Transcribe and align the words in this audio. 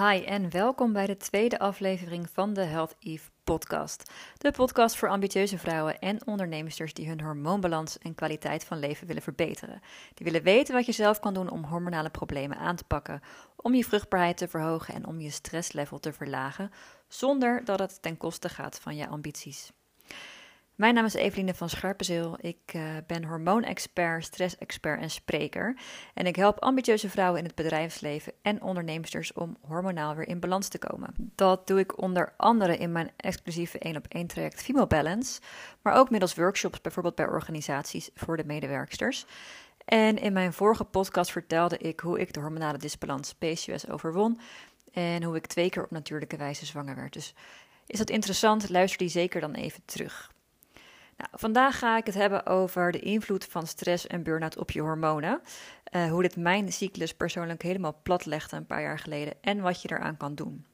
Hi 0.00 0.24
en 0.24 0.50
welkom 0.50 0.92
bij 0.92 1.06
de 1.06 1.16
tweede 1.16 1.58
aflevering 1.58 2.30
van 2.30 2.52
de 2.52 2.62
Health 2.62 2.96
Eve 2.98 3.30
podcast. 3.44 4.10
De 4.38 4.50
podcast 4.50 4.96
voor 4.96 5.08
ambitieuze 5.08 5.58
vrouwen 5.58 5.98
en 5.98 6.26
ondernemers 6.26 6.94
die 6.94 7.08
hun 7.08 7.20
hormoonbalans 7.20 7.98
en 7.98 8.14
kwaliteit 8.14 8.64
van 8.64 8.78
leven 8.78 9.06
willen 9.06 9.22
verbeteren. 9.22 9.80
Die 10.14 10.26
willen 10.26 10.42
weten 10.42 10.74
wat 10.74 10.86
je 10.86 10.92
zelf 10.92 11.20
kan 11.20 11.34
doen 11.34 11.50
om 11.50 11.64
hormonale 11.64 12.10
problemen 12.10 12.58
aan 12.58 12.76
te 12.76 12.84
pakken, 12.84 13.20
om 13.56 13.74
je 13.74 13.84
vruchtbaarheid 13.84 14.36
te 14.36 14.48
verhogen 14.48 14.94
en 14.94 15.06
om 15.06 15.20
je 15.20 15.30
stresslevel 15.30 15.98
te 15.98 16.12
verlagen, 16.12 16.70
zonder 17.08 17.64
dat 17.64 17.78
het 17.78 18.02
ten 18.02 18.16
koste 18.16 18.48
gaat 18.48 18.80
van 18.80 18.96
je 18.96 19.08
ambities. 19.08 19.72
Mijn 20.80 20.94
naam 20.94 21.04
is 21.04 21.14
Eveline 21.14 21.54
van 21.54 21.68
Scherpenzeel. 21.68 22.36
Ik 22.40 22.72
uh, 22.76 22.82
ben 23.06 23.24
hormoonexpert, 23.24 24.24
stressexpert 24.24 25.00
en 25.00 25.10
spreker. 25.10 25.76
En 26.14 26.26
ik 26.26 26.36
help 26.36 26.58
ambitieuze 26.58 27.10
vrouwen 27.10 27.38
in 27.38 27.44
het 27.44 27.54
bedrijfsleven 27.54 28.32
en 28.42 28.62
ondernemers 28.62 29.32
om 29.32 29.56
hormonaal 29.66 30.14
weer 30.14 30.28
in 30.28 30.40
balans 30.40 30.68
te 30.68 30.78
komen. 30.78 31.14
Dat 31.34 31.66
doe 31.66 31.78
ik 31.78 32.02
onder 32.02 32.32
andere 32.36 32.76
in 32.76 32.92
mijn 32.92 33.10
exclusieve 33.16 33.78
1 33.78 33.96
op 33.96 34.06
1 34.08 34.26
traject 34.26 34.62
Female 34.62 34.86
Balance, 34.86 35.40
maar 35.82 35.94
ook 35.94 36.10
middels 36.10 36.34
workshops 36.34 36.80
bijvoorbeeld 36.80 37.14
bij 37.14 37.28
organisaties 37.28 38.10
voor 38.14 38.36
de 38.36 38.44
medewerksters. 38.44 39.26
En 39.84 40.18
in 40.18 40.32
mijn 40.32 40.52
vorige 40.52 40.84
podcast 40.84 41.30
vertelde 41.30 41.78
ik 41.78 42.00
hoe 42.00 42.20
ik 42.20 42.32
de 42.32 42.40
hormonale 42.40 42.78
disbalans 42.78 43.34
PCOS 43.34 43.88
overwon 43.88 44.40
en 44.92 45.22
hoe 45.22 45.36
ik 45.36 45.46
twee 45.46 45.70
keer 45.70 45.84
op 45.84 45.90
natuurlijke 45.90 46.36
wijze 46.36 46.66
zwanger 46.66 46.96
werd. 46.96 47.12
Dus 47.12 47.34
is 47.86 47.98
dat 47.98 48.10
interessant? 48.10 48.68
Luister 48.68 48.98
die 48.98 49.08
zeker 49.08 49.40
dan 49.40 49.54
even 49.54 49.82
terug. 49.84 50.30
Nou, 51.20 51.32
vandaag 51.32 51.78
ga 51.78 51.96
ik 51.96 52.06
het 52.06 52.14
hebben 52.14 52.46
over 52.46 52.92
de 52.92 52.98
invloed 52.98 53.44
van 53.44 53.66
stress 53.66 54.06
en 54.06 54.22
burn-out 54.22 54.58
op 54.58 54.70
je 54.70 54.80
hormonen. 54.80 55.40
Uh, 55.92 56.10
hoe 56.10 56.22
dit 56.22 56.36
mijn 56.36 56.72
cyclus 56.72 57.14
persoonlijk 57.14 57.62
helemaal 57.62 58.00
plat 58.02 58.26
legde 58.26 58.56
een 58.56 58.66
paar 58.66 58.82
jaar 58.82 58.98
geleden 58.98 59.34
en 59.40 59.60
wat 59.60 59.82
je 59.82 59.92
eraan 59.92 60.16
kan 60.16 60.34
doen. 60.34 60.66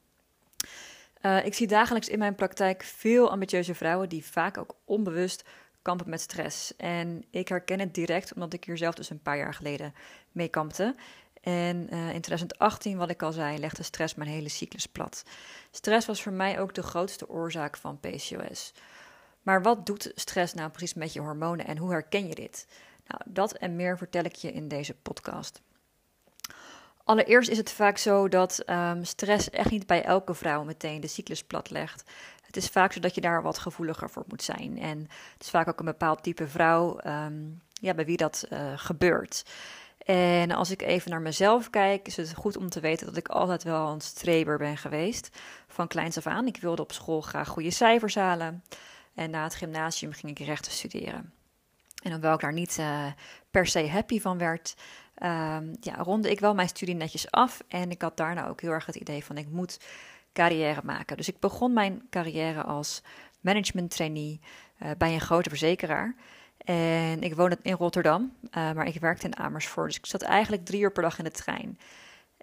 Uh, 1.21 1.45
ik 1.45 1.53
zie 1.53 1.67
dagelijks 1.67 2.09
in 2.09 2.19
mijn 2.19 2.35
praktijk 2.35 2.83
veel 2.83 3.31
ambitieuze 3.31 3.75
vrouwen 3.75 4.09
die 4.09 4.25
vaak 4.25 4.57
ook 4.57 4.75
onbewust 4.85 5.43
kampen 5.81 6.09
met 6.09 6.21
stress. 6.21 6.75
En 6.75 7.23
ik 7.31 7.47
herken 7.47 7.79
het 7.79 7.93
direct 7.93 8.33
omdat 8.33 8.53
ik 8.53 8.63
hier 8.63 8.77
zelf 8.77 8.95
dus 8.95 9.09
een 9.09 9.21
paar 9.21 9.37
jaar 9.37 9.53
geleden 9.53 9.93
mee 10.31 10.47
kampte. 10.47 10.95
En 11.41 11.77
uh, 11.93 12.13
in 12.13 12.21
2018, 12.21 12.97
wat 12.97 13.09
ik 13.09 13.21
al 13.21 13.31
zei, 13.31 13.57
legde 13.57 13.83
stress 13.83 14.15
mijn 14.15 14.29
hele 14.29 14.49
cyclus 14.49 14.85
plat. 14.85 15.23
Stress 15.71 16.07
was 16.07 16.21
voor 16.21 16.33
mij 16.33 16.59
ook 16.59 16.73
de 16.73 16.83
grootste 16.83 17.29
oorzaak 17.29 17.77
van 17.77 17.99
PCOS. 17.99 18.73
Maar 19.47 19.61
wat 19.61 19.85
doet 19.85 20.11
stress 20.15 20.53
nou 20.53 20.69
precies 20.69 20.93
met 20.93 21.13
je 21.13 21.19
hormonen 21.19 21.67
en 21.67 21.77
hoe 21.77 21.91
herken 21.91 22.27
je 22.27 22.35
dit? 22.35 22.67
Nou, 23.07 23.21
dat 23.25 23.53
en 23.53 23.75
meer 23.75 23.97
vertel 23.97 24.23
ik 24.23 24.35
je 24.35 24.51
in 24.51 24.67
deze 24.67 24.93
podcast. 24.93 25.61
Allereerst 27.03 27.49
is 27.49 27.57
het 27.57 27.71
vaak 27.71 27.97
zo 27.97 28.27
dat 28.27 28.63
um, 28.65 29.03
stress 29.03 29.49
echt 29.49 29.69
niet 29.69 29.87
bij 29.87 30.03
elke 30.03 30.33
vrouw 30.33 30.63
meteen 30.63 31.01
de 31.01 31.07
cyclus 31.07 31.43
platlegt. 31.43 32.03
Het 32.45 32.57
is 32.57 32.67
vaak 32.67 32.93
zo 32.93 32.99
dat 32.99 33.15
je 33.15 33.21
daar 33.21 33.41
wat 33.41 33.57
gevoeliger 33.57 34.09
voor 34.09 34.23
moet 34.27 34.43
zijn. 34.43 34.79
En 34.79 34.99
het 35.33 35.43
is 35.43 35.49
vaak 35.49 35.67
ook 35.67 35.79
een 35.79 35.85
bepaald 35.85 36.23
type 36.23 36.47
vrouw 36.47 36.99
um, 37.05 37.61
ja, 37.73 37.93
bij 37.93 38.05
wie 38.05 38.17
dat 38.17 38.47
uh, 38.49 38.59
gebeurt. 38.75 39.45
En 39.97 40.51
als 40.51 40.71
ik 40.71 40.81
even 40.81 41.11
naar 41.11 41.21
mezelf 41.21 41.69
kijk, 41.69 42.07
is 42.07 42.17
het 42.17 42.33
goed 42.33 42.57
om 42.57 42.69
te 42.69 42.79
weten 42.79 43.05
dat 43.05 43.17
ik 43.17 43.27
altijd 43.27 43.63
wel 43.63 43.87
een 43.87 44.01
streber 44.01 44.57
ben 44.57 44.77
geweest. 44.77 45.29
Van 45.67 45.87
kleins 45.87 46.17
af 46.17 46.27
aan. 46.27 46.47
Ik 46.47 46.57
wilde 46.57 46.81
op 46.81 46.91
school 46.91 47.21
graag 47.21 47.47
goede 47.47 47.71
cijfers 47.71 48.15
halen. 48.15 48.63
En 49.17 49.29
na 49.29 49.43
het 49.43 49.55
gymnasium 49.55 50.13
ging 50.13 50.39
ik 50.39 50.45
rechten 50.45 50.71
studeren. 50.71 51.33
En 52.03 52.11
hoewel 52.11 52.33
ik 52.33 52.39
daar 52.39 52.53
niet 52.53 52.77
uh, 52.79 53.05
per 53.51 53.67
se 53.67 53.89
happy 53.89 54.21
van 54.21 54.37
werd, 54.37 54.75
uh, 55.17 55.57
ja, 55.79 55.95
ronde 55.97 56.31
ik 56.31 56.39
wel 56.39 56.53
mijn 56.53 56.67
studie 56.67 56.95
netjes 56.95 57.31
af. 57.31 57.61
En 57.67 57.91
ik 57.91 58.01
had 58.01 58.17
daarna 58.17 58.47
ook 58.47 58.61
heel 58.61 58.71
erg 58.71 58.85
het 58.85 58.95
idee 58.95 59.25
van 59.25 59.37
ik 59.37 59.49
moet 59.49 59.79
carrière 60.33 60.81
maken. 60.83 61.17
Dus 61.17 61.27
ik 61.27 61.39
begon 61.39 61.73
mijn 61.73 62.01
carrière 62.09 62.63
als 62.63 63.01
management 63.41 63.91
trainee 63.91 64.39
uh, 64.83 64.91
bij 64.97 65.13
een 65.13 65.21
grote 65.21 65.49
verzekeraar. 65.49 66.15
En 66.57 67.21
ik 67.21 67.35
woonde 67.35 67.57
in 67.61 67.73
Rotterdam, 67.73 68.33
uh, 68.43 68.71
maar 68.71 68.87
ik 68.87 68.99
werkte 68.99 69.25
in 69.25 69.37
Amersfoort. 69.37 69.87
Dus 69.87 69.97
ik 69.97 70.05
zat 70.05 70.21
eigenlijk 70.21 70.65
drie 70.65 70.81
uur 70.81 70.91
per 70.91 71.03
dag 71.03 71.17
in 71.17 71.23
de 71.23 71.31
trein. 71.31 71.79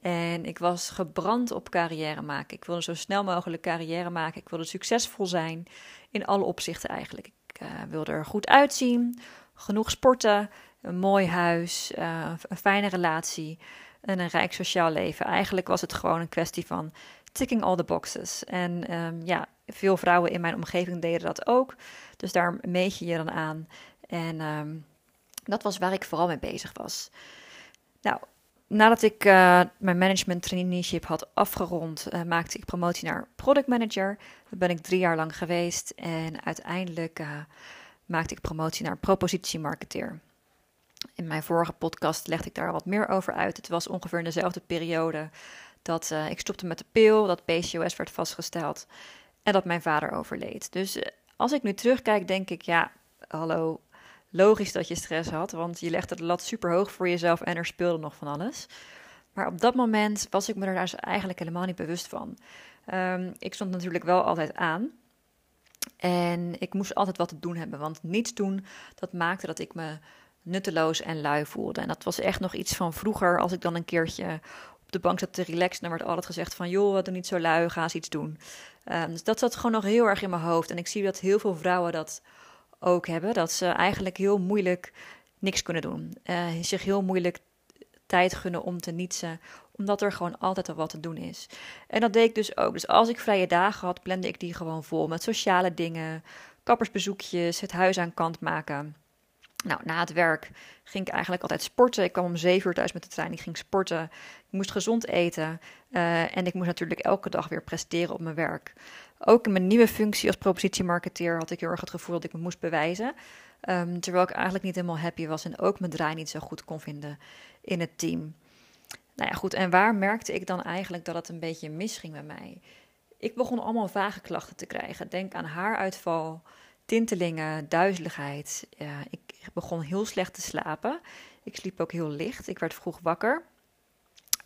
En 0.04 0.44
ik 0.44 0.58
was 0.58 0.90
gebrand 0.90 1.50
op 1.50 1.70
carrière 1.70 2.22
maken. 2.22 2.56
Ik 2.56 2.64
wilde 2.64 2.82
zo 2.82 2.94
snel 2.94 3.24
mogelijk 3.24 3.62
carrière 3.62 4.10
maken. 4.10 4.40
Ik 4.40 4.48
wilde 4.48 4.64
succesvol 4.64 5.26
zijn 5.26 5.66
in 6.10 6.24
alle 6.24 6.44
opzichten 6.44 6.88
eigenlijk. 6.88 7.26
Ik 7.26 7.60
uh, 7.62 7.68
wilde 7.88 8.12
er 8.12 8.24
goed 8.24 8.48
uitzien, 8.48 9.20
genoeg 9.54 9.90
sporten, 9.90 10.50
een 10.80 10.98
mooi 10.98 11.26
huis, 11.26 11.92
uh, 11.98 12.32
een 12.48 12.56
fijne 12.56 12.88
relatie 12.88 13.58
en 14.00 14.18
een 14.18 14.28
rijk 14.28 14.52
sociaal 14.52 14.90
leven. 14.90 15.26
Eigenlijk 15.26 15.66
was 15.66 15.80
het 15.80 15.92
gewoon 15.92 16.20
een 16.20 16.28
kwestie 16.28 16.66
van 16.66 16.92
ticking 17.32 17.62
all 17.62 17.76
the 17.76 17.84
boxes. 17.84 18.44
En 18.44 18.94
um, 18.94 19.20
ja, 19.24 19.46
veel 19.66 19.96
vrouwen 19.96 20.30
in 20.30 20.40
mijn 20.40 20.54
omgeving 20.54 21.00
deden 21.00 21.26
dat 21.26 21.46
ook. 21.46 21.74
Dus 22.16 22.32
daar 22.32 22.58
meet 22.60 22.98
je 22.98 23.04
je 23.04 23.16
dan 23.16 23.30
aan. 23.30 23.68
En 24.06 24.40
um, 24.40 24.86
dat 25.44 25.62
was 25.62 25.78
waar 25.78 25.92
ik 25.92 26.04
vooral 26.04 26.26
mee 26.26 26.38
bezig 26.38 26.70
was. 26.74 27.10
Nou, 28.00 28.18
nadat 28.66 29.02
ik 29.02 29.24
uh, 29.24 29.60
mijn 29.76 29.98
management 29.98 30.42
traineeship 30.42 31.04
had 31.04 31.34
afgerond, 31.34 32.06
uh, 32.12 32.22
maakte 32.22 32.58
ik 32.58 32.64
promotie 32.64 33.08
naar 33.08 33.28
product 33.34 33.66
manager. 33.66 34.18
Dat 34.50 34.58
ben 34.58 34.70
ik 34.70 34.80
drie 34.80 34.98
jaar 34.98 35.16
lang 35.16 35.36
geweest. 35.36 35.90
En 35.90 36.44
uiteindelijk 36.44 37.18
uh, 37.18 37.28
maakte 38.06 38.34
ik 38.34 38.40
promotie 38.40 38.86
naar 38.86 38.96
propositiemarketeer. 38.96 40.20
In 41.14 41.26
mijn 41.26 41.42
vorige 41.42 41.72
podcast 41.72 42.26
legde 42.26 42.48
ik 42.48 42.54
daar 42.54 42.72
wat 42.72 42.86
meer 42.86 43.08
over 43.08 43.32
uit. 43.32 43.56
Het 43.56 43.68
was 43.68 43.88
ongeveer 43.88 44.18
in 44.18 44.24
dezelfde 44.24 44.60
periode 44.60 45.30
dat 45.82 46.14
ik 46.30 46.40
stopte 46.40 46.66
met 46.66 46.78
de 46.78 46.84
pil, 46.92 47.26
dat 47.26 47.44
PCOS 47.44 47.96
werd 47.96 48.10
vastgesteld 48.10 48.86
en 49.42 49.52
dat 49.52 49.64
mijn 49.64 49.82
vader 49.82 50.10
overleed. 50.10 50.72
Dus 50.72 50.98
als 51.36 51.52
ik 51.52 51.62
nu 51.62 51.74
terugkijk, 51.74 52.28
denk 52.28 52.50
ik, 52.50 52.62
ja, 52.62 52.92
hallo, 53.28 53.80
logisch 54.34 54.72
dat 54.72 54.88
je 54.88 54.94
stress 54.94 55.30
had, 55.30 55.52
want 55.52 55.80
je 55.80 55.90
legde 55.90 56.16
de 56.16 56.24
lat 56.24 56.42
super 56.42 56.72
hoog 56.72 56.92
voor 56.92 57.08
jezelf 57.08 57.40
en 57.40 57.56
er 57.56 57.66
speelde 57.66 57.98
nog 57.98 58.14
van 58.14 58.28
alles. 58.28 58.66
Maar 59.32 59.46
op 59.46 59.60
dat 59.60 59.74
moment 59.74 60.26
was 60.30 60.48
ik 60.48 60.56
me 60.56 60.66
er 60.66 60.80
dus 60.80 60.94
eigenlijk 60.94 61.38
helemaal 61.38 61.64
niet 61.64 61.76
bewust 61.76 62.06
van. 62.06 62.38
Um, 62.94 63.34
ik 63.38 63.54
stond 63.54 63.70
natuurlijk 63.70 64.04
wel 64.04 64.22
altijd 64.22 64.54
aan. 64.54 64.90
En 65.96 66.60
ik 66.60 66.74
moest 66.74 66.94
altijd 66.94 67.16
wat 67.16 67.28
te 67.28 67.38
doen 67.38 67.56
hebben, 67.56 67.78
want 67.78 68.02
niets 68.02 68.34
doen, 68.34 68.64
dat 68.94 69.12
maakte 69.12 69.46
dat 69.46 69.58
ik 69.58 69.74
me 69.74 69.98
nutteloos 70.42 71.00
en 71.00 71.20
lui 71.20 71.46
voelde. 71.46 71.80
En 71.80 71.88
dat 71.88 72.04
was 72.04 72.20
echt 72.20 72.40
nog 72.40 72.54
iets 72.54 72.76
van 72.76 72.92
vroeger, 72.92 73.40
als 73.40 73.52
ik 73.52 73.60
dan 73.60 73.74
een 73.74 73.84
keertje 73.84 74.40
op 74.82 74.92
de 74.92 74.98
bank 74.98 75.18
zat 75.18 75.32
te 75.32 75.42
relaxen, 75.42 75.82
dan 75.82 75.90
werd 75.90 76.04
altijd 76.04 76.26
gezegd 76.26 76.54
van, 76.54 76.68
joh, 76.68 77.02
doe 77.02 77.14
niet 77.14 77.26
zo 77.26 77.38
lui, 77.38 77.70
ga 77.70 77.82
eens 77.82 77.94
iets 77.94 78.08
doen. 78.08 78.38
Um, 78.92 79.10
dus 79.10 79.24
dat 79.24 79.38
zat 79.38 79.56
gewoon 79.56 79.72
nog 79.72 79.84
heel 79.84 80.06
erg 80.06 80.22
in 80.22 80.30
mijn 80.30 80.42
hoofd. 80.42 80.70
En 80.70 80.78
ik 80.78 80.86
zie 80.86 81.02
dat 81.02 81.18
heel 81.18 81.38
veel 81.38 81.56
vrouwen 81.56 81.92
dat 81.92 82.22
ook 82.80 83.06
hebben. 83.06 83.34
Dat 83.34 83.52
ze 83.52 83.66
eigenlijk 83.66 84.16
heel 84.16 84.38
moeilijk 84.38 84.92
niks 85.38 85.62
kunnen 85.62 85.82
doen. 85.82 86.16
Uh, 86.24 86.46
zich 86.60 86.84
heel 86.84 87.02
moeilijk 87.02 87.38
tijd 88.06 88.34
gunnen 88.34 88.62
om 88.62 88.80
te 88.80 88.90
nietsen, 88.90 89.40
omdat 89.72 90.02
er 90.02 90.12
gewoon 90.12 90.38
altijd 90.38 90.68
al 90.68 90.74
wat 90.74 90.90
te 90.90 91.00
doen 91.00 91.16
is. 91.16 91.48
En 91.88 92.00
dat 92.00 92.12
deed 92.12 92.28
ik 92.28 92.34
dus 92.34 92.56
ook. 92.56 92.72
Dus 92.72 92.86
als 92.86 93.08
ik 93.08 93.20
vrije 93.20 93.46
dagen 93.46 93.86
had, 93.86 94.02
plande 94.02 94.28
ik 94.28 94.40
die 94.40 94.54
gewoon 94.54 94.84
vol 94.84 95.08
met 95.08 95.22
sociale 95.22 95.74
dingen, 95.74 96.24
kappersbezoekjes, 96.62 97.60
het 97.60 97.72
huis 97.72 97.98
aan 97.98 98.14
kant 98.14 98.40
maken. 98.40 98.96
Nou, 99.64 99.80
na 99.84 100.00
het 100.00 100.12
werk 100.12 100.50
ging 100.84 101.06
ik 101.06 101.12
eigenlijk 101.12 101.42
altijd 101.42 101.62
sporten. 101.62 102.04
Ik 102.04 102.12
kwam 102.12 102.24
om 102.24 102.36
zeven 102.36 102.68
uur 102.68 102.74
thuis 102.74 102.92
met 102.92 103.02
de 103.02 103.08
trein. 103.08 103.32
Ik 103.32 103.40
ging 103.40 103.56
sporten. 103.56 104.02
Ik 104.46 104.50
moest 104.50 104.70
gezond 104.70 105.06
eten. 105.06 105.60
Uh, 105.90 106.36
en 106.36 106.46
ik 106.46 106.54
moest 106.54 106.66
natuurlijk 106.66 107.00
elke 107.00 107.30
dag 107.30 107.48
weer 107.48 107.62
presteren 107.62 108.14
op 108.14 108.20
mijn 108.20 108.34
werk. 108.34 108.72
Ook 109.18 109.46
in 109.46 109.52
mijn 109.52 109.66
nieuwe 109.66 109.88
functie 109.88 110.28
als 110.28 110.36
propositiemarketeer 110.36 111.36
had 111.38 111.50
ik 111.50 111.60
heel 111.60 111.70
erg 111.70 111.80
het 111.80 111.90
gevoel 111.90 112.14
dat 112.14 112.24
ik 112.24 112.32
me 112.32 112.40
moest 112.40 112.60
bewijzen. 112.60 113.14
Um, 113.68 114.00
terwijl 114.00 114.24
ik 114.24 114.30
eigenlijk 114.30 114.64
niet 114.64 114.74
helemaal 114.74 114.98
happy 114.98 115.26
was 115.26 115.44
en 115.44 115.58
ook 115.58 115.80
mijn 115.80 115.92
draai 115.92 116.14
niet 116.14 116.30
zo 116.30 116.40
goed 116.40 116.64
kon 116.64 116.80
vinden 116.80 117.18
in 117.60 117.80
het 117.80 117.98
team. 117.98 118.34
Nou 119.14 119.30
ja, 119.30 119.36
goed. 119.36 119.54
En 119.54 119.70
waar 119.70 119.94
merkte 119.94 120.32
ik 120.32 120.46
dan 120.46 120.62
eigenlijk 120.62 121.04
dat 121.04 121.14
het 121.14 121.28
een 121.28 121.38
beetje 121.38 121.70
misging 121.70 122.12
bij 122.12 122.22
mij? 122.22 122.60
Ik 123.18 123.34
begon 123.34 123.58
allemaal 123.58 123.88
vage 123.88 124.20
klachten 124.20 124.56
te 124.56 124.66
krijgen. 124.66 125.08
Denk 125.08 125.34
aan 125.34 125.44
haaruitval, 125.44 126.42
tintelingen, 126.84 127.68
duizeligheid. 127.68 128.66
Ja, 128.70 129.00
ik 129.10 129.20
begon 129.52 129.80
heel 129.80 130.06
slecht 130.06 130.34
te 130.34 130.40
slapen. 130.40 131.00
Ik 131.42 131.56
sliep 131.56 131.80
ook 131.80 131.92
heel 131.92 132.10
licht. 132.10 132.48
Ik 132.48 132.58
werd 132.58 132.74
vroeg 132.74 132.98
wakker. 133.02 133.42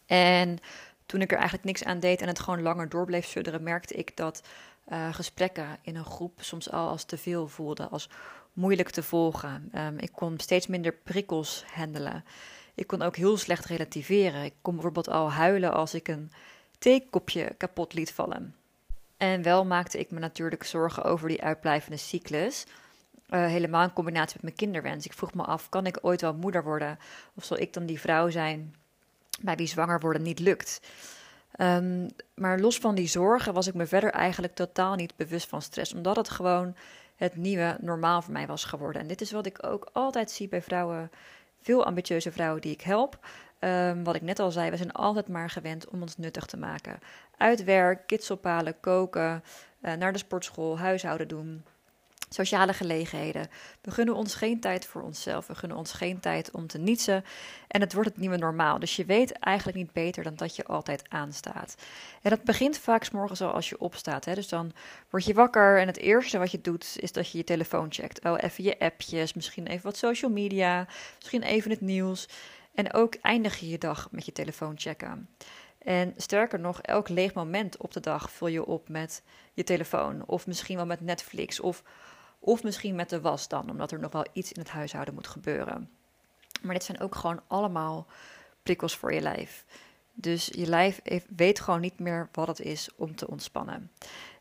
En 0.07 0.59
toen 1.09 1.21
ik 1.21 1.31
er 1.31 1.37
eigenlijk 1.37 1.67
niks 1.67 1.85
aan 1.85 2.01
deed 2.01 2.21
en 2.21 2.29
het 2.29 2.39
gewoon 2.39 2.63
langer 2.63 2.89
door 2.89 3.05
bleef 3.05 3.27
sudderen, 3.27 3.63
merkte 3.63 3.95
ik 3.95 4.17
dat 4.17 4.43
uh, 4.89 5.15
gesprekken 5.15 5.79
in 5.83 5.97
een 5.97 6.05
groep 6.05 6.33
soms 6.41 6.71
al 6.71 6.89
als 6.89 7.05
te 7.05 7.19
veel 7.19 7.49
voelden, 7.49 7.91
als 7.91 8.09
moeilijk 8.53 8.91
te 8.91 9.03
volgen. 9.03 9.71
Um, 9.75 9.99
ik 9.99 10.13
kon 10.13 10.41
steeds 10.41 10.67
minder 10.67 10.93
prikkels 10.93 11.65
handelen. 11.75 12.25
Ik 12.75 12.87
kon 12.87 13.03
ook 13.03 13.17
heel 13.17 13.37
slecht 13.37 13.65
relativeren. 13.65 14.45
Ik 14.45 14.55
kon 14.63 14.75
bijvoorbeeld 14.75 15.09
al 15.09 15.33
huilen 15.33 15.73
als 15.73 15.95
ik 15.95 16.09
een 16.09 16.33
theekopje 16.79 17.55
kapot 17.57 17.95
liet 17.95 18.13
vallen. 18.13 18.55
En 19.17 19.43
wel 19.43 19.65
maakte 19.65 19.99
ik 19.99 20.11
me 20.11 20.19
natuurlijk 20.19 20.65
zorgen 20.65 21.05
over 21.05 21.29
die 21.29 21.43
uitblijvende 21.43 21.97
cyclus. 21.97 22.67
Uh, 23.31 23.47
helemaal 23.47 23.83
in 23.83 23.93
combinatie 23.93 24.35
met 24.35 24.43
mijn 24.43 24.57
kinderwens. 24.57 25.05
Ik 25.05 25.13
vroeg 25.13 25.35
me 25.35 25.43
af: 25.43 25.69
kan 25.69 25.87
ik 25.87 25.99
ooit 26.01 26.21
wel 26.21 26.35
moeder 26.35 26.63
worden? 26.63 26.99
Of 27.35 27.45
zal 27.45 27.59
ik 27.59 27.73
dan 27.73 27.87
die 27.87 28.01
vrouw 28.01 28.31
zijn 28.31 28.75
bij 29.41 29.57
wie 29.57 29.67
zwanger 29.67 30.01
worden 30.01 30.23
niet 30.23 30.39
lukt? 30.39 30.81
Ehm, 31.53 32.09
maar 32.35 32.61
los 32.61 32.79
van 32.79 32.95
die 32.95 33.09
zorgen 33.09 33.55
was 33.55 33.67
ik 33.67 33.75
me 33.75 33.87
verder 33.87 34.11
eigenlijk 34.11 34.55
totaal 34.55 34.95
niet 34.95 35.17
bewust 35.17 35.49
van 35.49 35.63
stress, 35.63 35.95
omdat 35.95 36.17
het 36.17 36.29
gewoon 36.29 36.77
het 37.17 37.37
nieuwe 37.37 37.77
normaal 37.81 38.23
voor 38.23 38.33
mij 38.33 38.47
was 38.47 38.65
geworden. 38.65 39.03
En 39.03 39.09
dit 39.09 39.21
is 39.21 39.33
wat 39.33 39.47
ik 39.47 39.67
ook 39.67 39.89
altijd 39.93 40.31
zie 40.31 40.49
bij 40.49 40.63
vrouwen, 40.63 41.11
veel 41.61 41.85
ambitieuze 41.85 42.33
vrouwen 42.33 42.61
die 42.61 42.73
ik 42.73 42.81
help. 42.81 43.19
Ehm, 43.59 44.03
wat 44.03 44.15
ik 44.15 44.23
net 44.23 44.39
al 44.39 44.51
zei, 44.51 44.71
we 44.71 44.77
zijn 44.77 44.93
altijd 44.93 45.29
maar 45.29 45.51
gewend 45.51 45.89
om 45.89 46.01
ons 46.01 46.17
nuttig 46.17 46.47
te 46.47 46.57
maken. 46.57 46.99
Uit 47.37 47.65
werk, 47.65 48.07
kids 48.07 48.31
ophalen, 48.31 48.81
koken, 48.81 49.43
uh, 49.83 49.93
naar 49.93 50.13
de 50.13 50.19
sportschool, 50.19 50.79
huishouden 50.79 51.29
doen 51.29 51.65
sociale 52.29 52.73
gelegenheden. 52.73 53.49
We 53.83 53.91
gunnen 53.91 54.15
ons 54.15 54.35
geen 54.35 54.61
tijd 54.61 54.87
voor 54.87 55.03
onszelf. 55.03 55.47
We 55.47 55.55
gunnen 55.55 55.79
ons 55.79 55.93
geen 55.93 56.21
tijd 56.21 56.51
om 56.51 56.67
te 56.67 56.79
nietsen. 56.79 57.25
En 57.69 57.81
het 57.81 57.93
wordt 57.93 58.09
het 58.09 58.19
nieuwe 58.19 58.37
normaal. 58.37 58.79
Dus 58.79 58.97
je 58.97 59.05
weet 59.05 59.33
eigenlijk 59.33 59.79
niet 59.79 59.93
beter 59.93 60.23
dan 60.23 60.35
dat 60.35 60.57
je 60.57 60.65
altijd 60.65 61.03
aanstaat. 61.09 61.75
En 62.23 62.31
dat 62.31 62.43
begint 62.43 62.79
vaak 62.79 63.05
s 63.05 63.11
morgens 63.11 63.41
al 63.41 63.53
als 63.53 63.69
je 63.69 63.81
opstaat. 63.81 64.25
Hè? 64.25 64.35
Dus 64.35 64.49
dan 64.49 64.73
word 65.11 65.25
je 65.25 65.35
wakker 65.35 65.81
en 65.81 65.87
het 65.87 65.99
eerste 65.99 66.39
wat 66.39 66.51
je 66.51 66.61
doet 66.61 66.97
is 67.01 67.13
dat 67.13 67.31
je 67.31 67.39
je 67.39 67.45
telefoon 67.45 67.87
checkt. 67.93 68.25
Oh, 68.25 68.39
even 68.41 68.65
je 68.65 68.79
appjes, 68.79 69.35
misschien 69.35 69.67
even 69.67 69.85
wat 69.85 69.97
social 69.97 70.31
media, 70.31 70.87
misschien 71.19 71.43
even 71.43 71.71
het 71.71 71.81
nieuws. 71.81 72.29
En 72.75 72.93
ook 72.93 73.15
eindig 73.15 73.59
je 73.59 73.69
je 73.69 73.79
dag 73.79 74.09
met 74.11 74.25
je 74.25 74.33
telefoon 74.33 74.79
checken. 74.79 75.29
En 75.79 76.15
sterker 76.17 76.61
nog, 76.61 76.81
elk 76.83 77.09
leeg 77.09 77.35
moment 77.35 77.77
op 77.77 77.93
de 77.93 78.01
dag 78.01 78.31
vul 78.31 78.47
je 78.47 78.67
op 78.67 78.89
met 78.89 79.23
je 79.55 79.65
telefoon. 79.65 80.23
Of 80.27 80.47
misschien 80.47 80.77
wel 80.77 80.87
met 80.87 81.01
Netflix. 81.01 81.61
Of 81.61 81.83
of 82.39 82.63
misschien 82.63 82.95
met 82.95 83.11
de 83.11 83.21
was 83.21 83.49
dan, 83.49 83.71
omdat 83.71 83.93
er 83.93 83.99
nog 83.99 84.13
wel 84.13 84.27
iets 84.33 84.53
in 84.53 84.61
het 84.61 84.71
huishouden 84.71 85.15
moet 85.15 85.27
gebeuren. 85.27 85.91
Maar 86.63 86.75
dit 86.75 86.85
zijn 86.85 87.01
ook 87.01 87.15
gewoon 87.15 87.41
allemaal 87.47 88.07
prikkels 88.63 88.97
voor 88.97 89.13
je 89.13 89.21
lijf. 89.21 89.65
Dus 90.13 90.47
je 90.47 90.67
lijf 90.67 91.01
weet 91.37 91.61
gewoon 91.61 91.81
niet 91.81 91.99
meer 91.99 92.29
wat 92.33 92.47
het 92.47 92.61
is 92.61 92.89
om 92.97 93.17
te 93.17 93.29
ontspannen. 93.29 93.91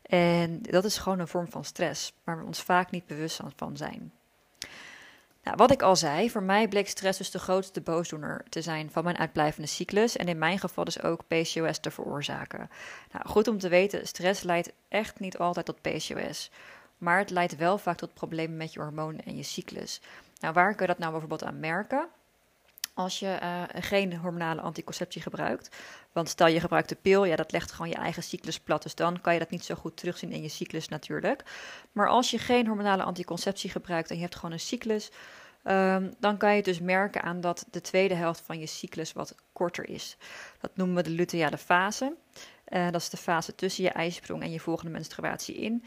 En 0.02 0.62
dat 0.62 0.84
is 0.84 0.98
gewoon 0.98 1.18
een 1.18 1.28
vorm 1.28 1.50
van 1.50 1.64
stress, 1.64 2.12
waar 2.24 2.38
we 2.38 2.44
ons 2.44 2.62
vaak 2.62 2.90
niet 2.90 3.06
bewust 3.06 3.40
van 3.56 3.76
zijn. 3.76 4.12
Nou, 5.42 5.56
wat 5.56 5.70
ik 5.70 5.82
al 5.82 5.96
zei, 5.96 6.30
voor 6.30 6.42
mij 6.42 6.68
bleek 6.68 6.88
stress 6.88 7.18
dus 7.18 7.30
de 7.30 7.38
grootste 7.38 7.80
boosdoener 7.80 8.44
te 8.48 8.62
zijn 8.62 8.90
van 8.90 9.04
mijn 9.04 9.18
uitblijvende 9.18 9.68
cyclus. 9.68 10.16
En 10.16 10.28
in 10.28 10.38
mijn 10.38 10.58
geval 10.58 10.84
dus 10.84 11.02
ook 11.02 11.26
PCOS 11.26 11.78
te 11.78 11.90
veroorzaken. 11.90 12.70
Nou, 13.12 13.28
goed 13.28 13.48
om 13.48 13.58
te 13.58 13.68
weten, 13.68 14.06
stress 14.06 14.42
leidt 14.42 14.72
echt 14.88 15.20
niet 15.20 15.38
altijd 15.38 15.66
tot 15.66 15.80
PCOS. 15.80 16.50
Maar 16.98 17.18
het 17.18 17.30
leidt 17.30 17.56
wel 17.56 17.78
vaak 17.78 17.96
tot 17.96 18.14
problemen 18.14 18.56
met 18.56 18.72
je 18.72 18.80
hormonen 18.80 19.24
en 19.24 19.36
je 19.36 19.42
cyclus. 19.42 20.00
Nou, 20.40 20.54
waar 20.54 20.70
kun 20.74 20.80
je 20.80 20.92
dat 20.92 20.98
nou 20.98 21.10
bijvoorbeeld 21.10 21.44
aan 21.44 21.60
merken? 21.60 22.08
Als 22.94 23.18
je 23.18 23.38
uh, 23.42 23.62
geen 23.82 24.16
hormonale 24.16 24.60
anticonceptie 24.60 25.22
gebruikt. 25.22 25.76
Want 26.12 26.28
stel 26.28 26.46
je 26.46 26.60
gebruikt 26.60 26.88
de 26.88 26.94
pil, 26.94 27.24
ja, 27.24 27.36
dat 27.36 27.52
legt 27.52 27.72
gewoon 27.72 27.88
je 27.88 27.96
eigen 27.96 28.22
cyclus 28.22 28.60
plat. 28.60 28.82
Dus 28.82 28.94
dan 28.94 29.20
kan 29.20 29.32
je 29.32 29.38
dat 29.38 29.50
niet 29.50 29.64
zo 29.64 29.74
goed 29.74 29.96
terugzien 29.96 30.32
in 30.32 30.42
je 30.42 30.48
cyclus 30.48 30.88
natuurlijk. 30.88 31.42
Maar 31.92 32.08
als 32.08 32.30
je 32.30 32.38
geen 32.38 32.66
hormonale 32.66 33.02
anticonceptie 33.02 33.70
gebruikt 33.70 34.10
en 34.10 34.16
je 34.16 34.22
hebt 34.22 34.34
gewoon 34.34 34.52
een 34.52 34.60
cyclus. 34.60 35.10
Um, 35.64 36.14
dan 36.18 36.36
kan 36.36 36.56
je 36.56 36.62
dus 36.62 36.80
merken 36.80 37.22
aan 37.22 37.40
dat 37.40 37.66
de 37.70 37.80
tweede 37.80 38.14
helft 38.14 38.40
van 38.40 38.58
je 38.58 38.66
cyclus 38.66 39.12
wat 39.12 39.34
korter 39.52 39.88
is. 39.88 40.16
Dat 40.60 40.70
noemen 40.74 40.96
we 40.96 41.02
de 41.02 41.10
luteale 41.10 41.58
fase. 41.58 42.16
Uh, 42.68 42.90
dat 42.90 43.00
is 43.00 43.08
de 43.08 43.16
fase 43.16 43.54
tussen 43.54 43.84
je 43.84 43.90
ijsprong 43.90 44.42
en 44.42 44.50
je 44.50 44.60
volgende 44.60 44.90
menstruatie 44.92 45.54
in. 45.54 45.84